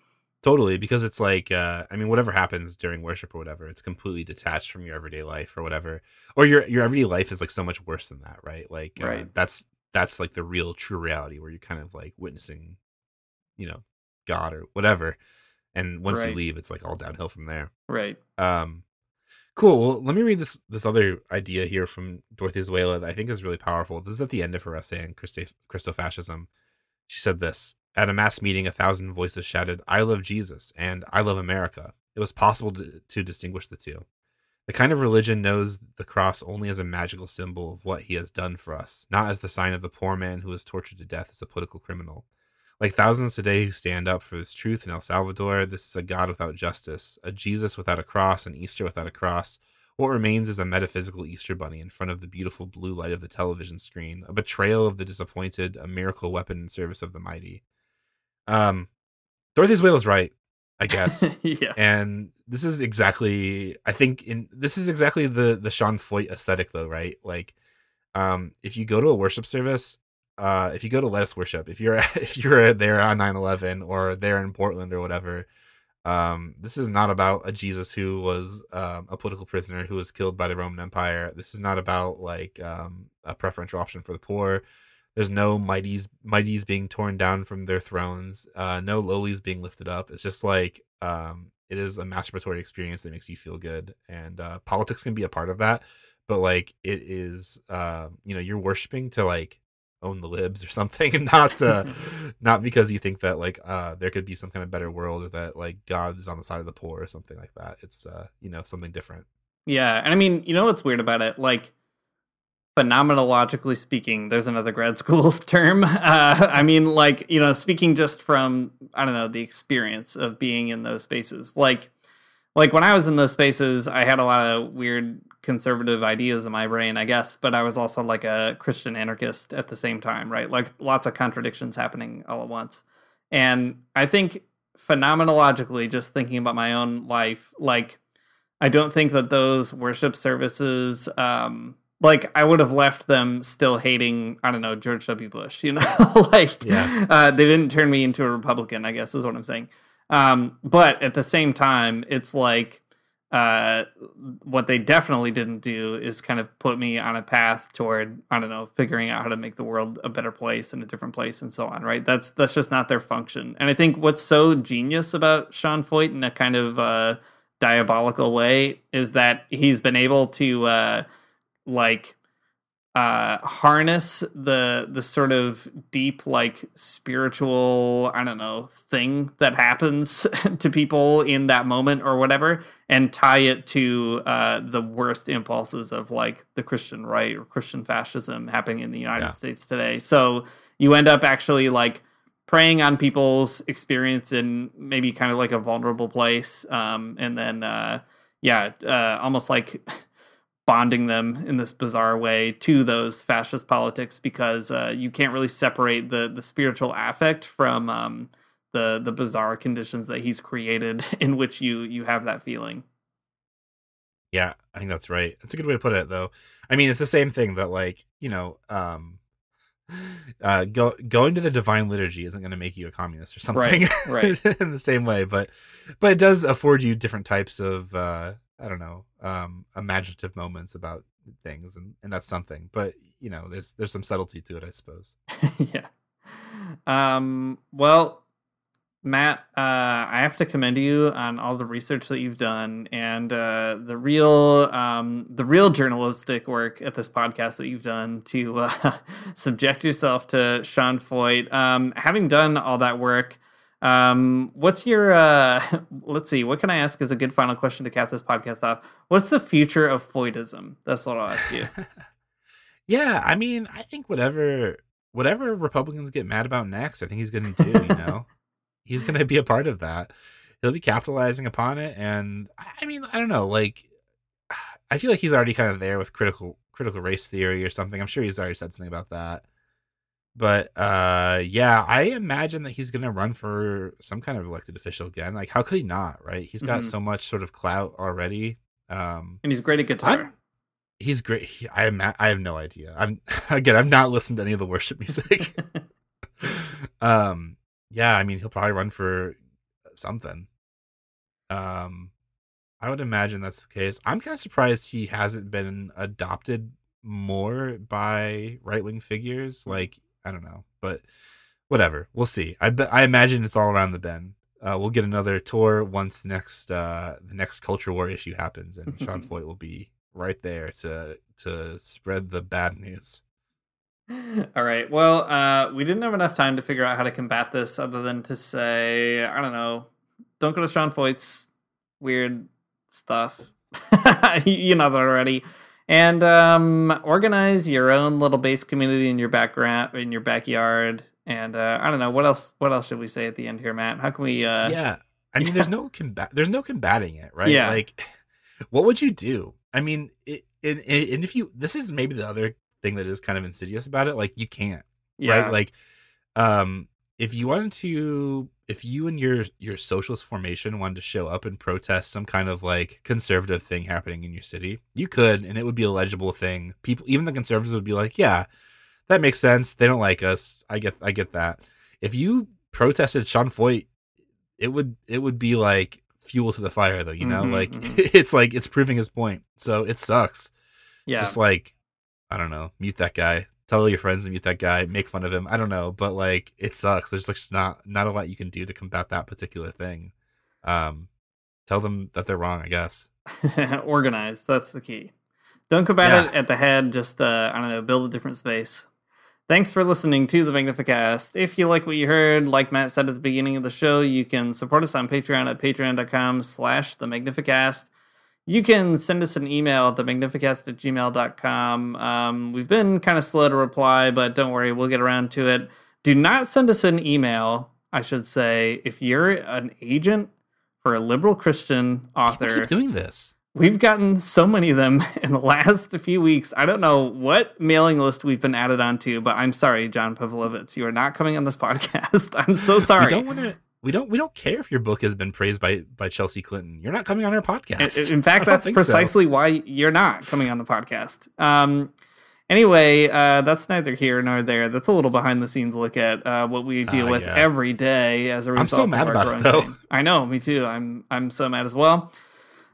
[0.44, 4.24] Totally, because it's like uh, I mean, whatever happens during worship or whatever, it's completely
[4.24, 6.02] detached from your everyday life or whatever,
[6.36, 8.70] or your your everyday life is like so much worse than that, right?
[8.72, 9.34] Like, uh, right.
[9.34, 12.78] that's that's like the real true reality where you're kind of like witnessing,
[13.58, 13.84] you know,
[14.26, 15.16] God or whatever,
[15.76, 16.30] and once right.
[16.30, 17.70] you leave, it's like all downhill from there.
[17.88, 18.18] Right.
[18.40, 18.84] Um,
[19.56, 19.80] Cool.
[19.80, 23.30] Well, let me read this this other idea here from Dorothee Sölle that I think
[23.30, 24.02] is really powerful.
[24.02, 26.48] This is at the end of her essay on Christofascism.
[27.08, 31.04] She said this At a mass meeting, a thousand voices shouted, I love Jesus and
[31.12, 31.94] I love America.
[32.16, 34.06] It was possible to, to distinguish the two.
[34.68, 38.14] The kind of religion knows the cross only as a magical symbol of what he
[38.14, 41.00] has done for us, not as the sign of the poor man who was tortured
[41.00, 42.26] to death as a political criminal.
[42.82, 46.02] Like thousands today who stand up for this truth in El Salvador, this is a
[46.02, 49.60] God without justice, a Jesus without a cross, an Easter without a cross.
[49.98, 53.22] What remains is a metaphysical Easter bunny in front of the beautiful blue light of
[53.22, 57.20] the television screen, a betrayal of the disappointed, a miracle weapon in service of the
[57.20, 57.62] mighty.
[58.48, 58.88] Um,
[59.56, 60.34] Dorothee Sölle is right,
[60.80, 61.24] I guess.
[61.44, 61.74] yeah.
[61.78, 66.72] And this is exactly, I think, in this is exactly the the Sean Feucht aesthetic,
[66.72, 67.18] though, right?
[67.24, 67.54] Like,
[68.16, 70.00] um, if you go to a worship service
[70.42, 73.88] uh, if you go to Let Us Worship, if you're if you're there on 9/11
[73.88, 75.48] or there in Portland or whatever,
[76.04, 80.12] um, this is not about a Jesus who was um, a political prisoner who was
[80.12, 81.32] killed by the Roman Empire.
[81.36, 84.64] This is not about like um, a preferential option for the poor.
[85.14, 88.48] There's no mighties mighties being torn down from their thrones.
[88.56, 90.10] Uh, no lowlies being lifted up.
[90.10, 94.40] It's just like um, it is a masturbatory experience that makes you feel good, and
[94.42, 95.84] uh, politics can be a part of that.
[96.28, 99.60] But like it is, uh, you know, you're worshiping to like
[100.02, 101.86] own the libs or something and not uh
[102.42, 105.24] not because you think that like uh there could be some kind of better world
[105.24, 107.78] or that like god is on the side of the poor or something like that.
[107.82, 109.26] It's uh you know something different.
[109.66, 111.38] Yeah and i mean you know what's weird about it?
[111.38, 111.72] Like
[112.78, 115.84] phenomenologically speaking there's another grad school term.
[115.84, 120.40] Uh i mean like you know speaking just from i don't know the experience of
[120.40, 121.56] being in those spaces.
[121.56, 121.90] Like
[122.56, 126.46] like when i was in those spaces i had a lot of weird conservative ideas
[126.46, 129.76] in my brain, I guess, but I was also like a Christian anarchist at the
[129.76, 130.50] same time, right?
[130.50, 132.84] Like lots of contradictions happening all at once.
[133.32, 134.44] And I think
[134.78, 138.00] phenomenologically, just thinking about my own life, like
[138.60, 143.78] I don't think that those worship services, um, like I would have left them still
[143.78, 145.30] hating, I don't know, George W.
[145.30, 147.08] Bush, you know, like yeah.
[147.10, 149.70] uh, they didn't turn me into a Republican, I guess is what I'm saying.
[150.10, 152.81] Um, but at the same time, it's like
[153.32, 153.86] uh,
[154.44, 158.40] what they definitely didn't do is kind of put me on a path toward I
[158.40, 161.14] don't know figuring out how to make the world a better place and a different
[161.14, 161.84] place and so on.
[161.84, 162.04] Right?
[162.04, 163.56] That's that's just not their function.
[163.60, 167.16] And I think what's so genius about Sean Feucht in a kind of uh,
[167.62, 171.04] diabolical way is that he's been able to uh,
[171.66, 172.18] like
[172.94, 180.28] uh harness the the sort of deep like spiritual i don't know thing that happens
[180.60, 185.94] to people in that moment or whatever and tie it to uh the worst impulses
[185.94, 189.32] of like the christian right or christian fascism happening in the united yeah.
[189.32, 190.44] states today so
[190.78, 192.04] you end up actually like
[192.46, 197.64] preying on people's experience in maybe kind of like a vulnerable place um and then
[197.64, 198.02] uh
[198.42, 199.82] yeah uh almost like
[200.72, 205.50] bonding them in this bizarre way to those fascist politics because uh, you can't really
[205.50, 208.30] separate the the spiritual affect from um,
[208.72, 212.86] the the bizarre conditions that he's created in which you you have that feeling.
[214.32, 215.36] Yeah, I think that's right.
[215.42, 216.32] That's a good way to put it, though.
[216.70, 219.20] I mean, it's the same thing that, like, you know, um,
[220.42, 223.42] uh, go, going to the divine liturgy isn't going to make you a communist or
[223.42, 223.90] something, Right,
[224.46, 224.62] right.
[224.62, 225.50] in the same way, but
[226.00, 230.76] but it does afford you different types of, uh, I don't know, um, imaginative moments
[230.76, 231.04] about
[231.44, 232.70] things, and and that's something.
[232.72, 235.14] But you know, there's there's some subtlety to it, I suppose.
[235.74, 235.88] yeah.
[236.88, 238.24] Um, well,
[239.04, 243.34] Matt, uh, I have to commend you on all the research that you've done and
[243.34, 248.60] uh, the real, um, the real journalistic work at this podcast that you've done to
[248.60, 248.98] uh,
[249.34, 251.52] subject yourself to Sean Feucht.
[251.52, 253.40] Um, having done all that work,
[253.82, 255.12] um, what's your?
[255.14, 256.44] Uh, let's see.
[256.44, 258.86] What can I ask as a good final question to cap this podcast off?
[259.08, 260.76] What's the future of Floydism?
[260.86, 261.68] That's what I'll ask you.
[262.92, 264.76] Yeah, I mean, I think whatever
[265.14, 267.72] whatever Republicans get mad about next, I think he's going to do.
[267.72, 268.26] You know,
[268.84, 270.12] he's going to be a part of that.
[270.62, 273.86] He'll be capitalizing upon it, and I mean, I don't know, like,
[274.92, 278.02] I feel like he's already kind of there with critical critical race theory or something.
[278.02, 279.46] I'm sure he's already said something about that.
[280.36, 284.76] But uh yeah, I imagine that he's going to run for some kind of elected
[284.78, 285.34] official again.
[285.34, 286.48] Like how could he not, right?
[286.48, 286.86] He's got Mhm.
[286.86, 288.58] so much sort of clout already.
[288.90, 290.10] Um and he's great at guitar.
[290.10, 290.34] I'm-
[291.00, 291.44] he's great.
[291.44, 292.00] He, I am.
[292.02, 292.96] I have no idea.
[292.98, 293.20] I'm
[293.50, 293.76] again.
[293.76, 295.54] I've not listened to any of the worship music.
[297.02, 297.58] um.
[297.90, 298.16] Yeah.
[298.16, 299.36] I mean, he'll probably run for
[299.96, 300.48] something.
[301.50, 302.12] Um.
[302.84, 304.00] I would imagine that's the case.
[304.06, 306.72] I'm kind of surprised he hasn't been adopted
[307.04, 309.68] more by right wing figures.
[309.68, 311.02] Like I don't know, but
[311.68, 312.08] whatever.
[312.14, 312.58] We'll see.
[312.60, 312.94] I bet.
[312.94, 314.34] I imagine it's all around the bend.
[314.62, 318.78] Uh, we'll get another tour once the next uh, the next culture war issue happens,
[318.78, 323.22] and Sean Feucht will be right there to to spread the bad news.
[324.56, 324.90] All right.
[324.92, 328.02] Well, uh, we didn't have enough time to figure out how to combat this other
[328.02, 329.86] than to say, I don't know,
[330.40, 331.48] don't go to Sean Feucht's
[332.00, 332.48] weird
[332.90, 333.40] stuff.
[334.46, 335.44] you know that already.
[335.92, 341.04] And um, organize your own little base community in your background, in your backyard.
[341.26, 342.54] And uh, I don't know what else.
[342.60, 344.00] What else should we say at the end here, Matt?
[344.00, 344.46] How can we?
[344.46, 344.98] Uh, yeah,
[345.34, 346.30] I mean, there's no combat.
[346.32, 347.50] There's no combating it, right?
[347.50, 347.70] Yeah.
[347.70, 348.02] Like,
[348.70, 349.54] what would you do?
[349.74, 353.20] I mean, it, and, and if you, this is maybe the other thing that is
[353.20, 354.16] kind of insidious about it.
[354.16, 354.84] Like, you can't.
[355.18, 355.42] yeah.
[355.42, 355.72] right like
[356.36, 356.88] um
[357.22, 361.46] if you wanted to if you and your your socialist formation wanted to show up
[361.46, 365.56] and protest some kind of like conservative thing happening in your city you could and
[365.56, 366.74] it would be a legible thing.
[366.82, 368.46] People even the conservatives would be like yeah
[369.08, 369.76] that makes sense.
[369.76, 370.64] They don't like us.
[370.68, 371.60] I get i get that.
[372.02, 373.86] If you protested sean Feucht
[374.58, 377.44] it would it would be like fuel to the fire though you know?
[377.44, 378.10] Mhm, like mhm.
[378.16, 379.44] it's like it's proving his point.
[379.58, 380.50] So it sucks.
[381.06, 381.20] Yeah.
[381.20, 381.76] just like
[382.32, 383.46] I don't know, mute that guy.
[383.72, 384.84] Tell all your friends to mute that guy.
[384.84, 385.48] Make fun of him.
[385.50, 387.10] I don't know, but like it sucks.
[387.10, 390.12] There's like just not not a lot you can do to combat that particular thing.
[390.66, 391.08] Um,
[391.68, 392.62] tell them that they're wrong.
[392.62, 393.08] I guess.
[393.86, 394.46] organized.
[394.46, 395.12] That's the key.
[395.70, 396.30] Don't combat Yeah.
[396.32, 396.92] it at the head.
[396.92, 398.84] Just uh, I don't know, build a different space.
[399.48, 401.38] Thanks for listening to the Magnificast.
[401.38, 404.02] If you like what you heard, like Matt said at the beginning of the show,
[404.02, 407.90] you can support us on Patreon at patreon.com slash the Magnificast.
[408.46, 411.96] You can send us an email at themagnificast at gmail.com.
[411.96, 415.48] Um, we've been kind of slow to reply, but don't worry, we'll get around to
[415.48, 415.70] it.
[416.04, 420.30] Do not send us an email, I should say, if you're an agent
[420.80, 422.62] for a liberal Christian author.
[422.62, 423.36] keep doing this.
[423.54, 426.54] We've gotten so many of them in the last few weeks.
[426.56, 430.76] I don't know what mailing list we've been added onto, but I'm sorry, John Pavlovitz.
[430.76, 432.34] You are not coming on this podcast.
[432.36, 433.06] I'm so sorry.
[433.06, 433.56] We don't want to.
[433.84, 434.10] We don't.
[434.10, 436.82] We don't care if your book has been praised by by Chelsea Clinton.
[436.84, 438.12] You're not coming on our podcast.
[438.12, 438.84] In fact, that's think so.
[438.84, 441.28] precisely why you're not coming on the podcast.
[441.42, 441.92] Um,
[442.48, 444.70] anyway, uh, that's neither here nor there.
[444.70, 447.34] That's a little behind the scenes look at uh, what we deal Ah, with yeah.
[447.36, 449.62] every day as a I'm result so of mad our about it, though.
[449.64, 449.76] pain.
[449.90, 450.64] I know, me too.
[450.64, 452.12] I'm I'm so mad as well.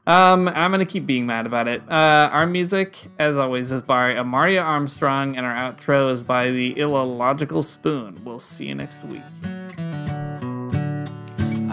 [0.06, 1.80] Um, I'm gonna keep being mad about it.
[1.90, 6.78] Uh, our music, as always, is by Amaryah Armstrong, and our outro is by the
[6.78, 8.20] Illogical Spoon.
[8.26, 9.22] We'll see you next week.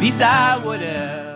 [0.00, 1.27] Least I would have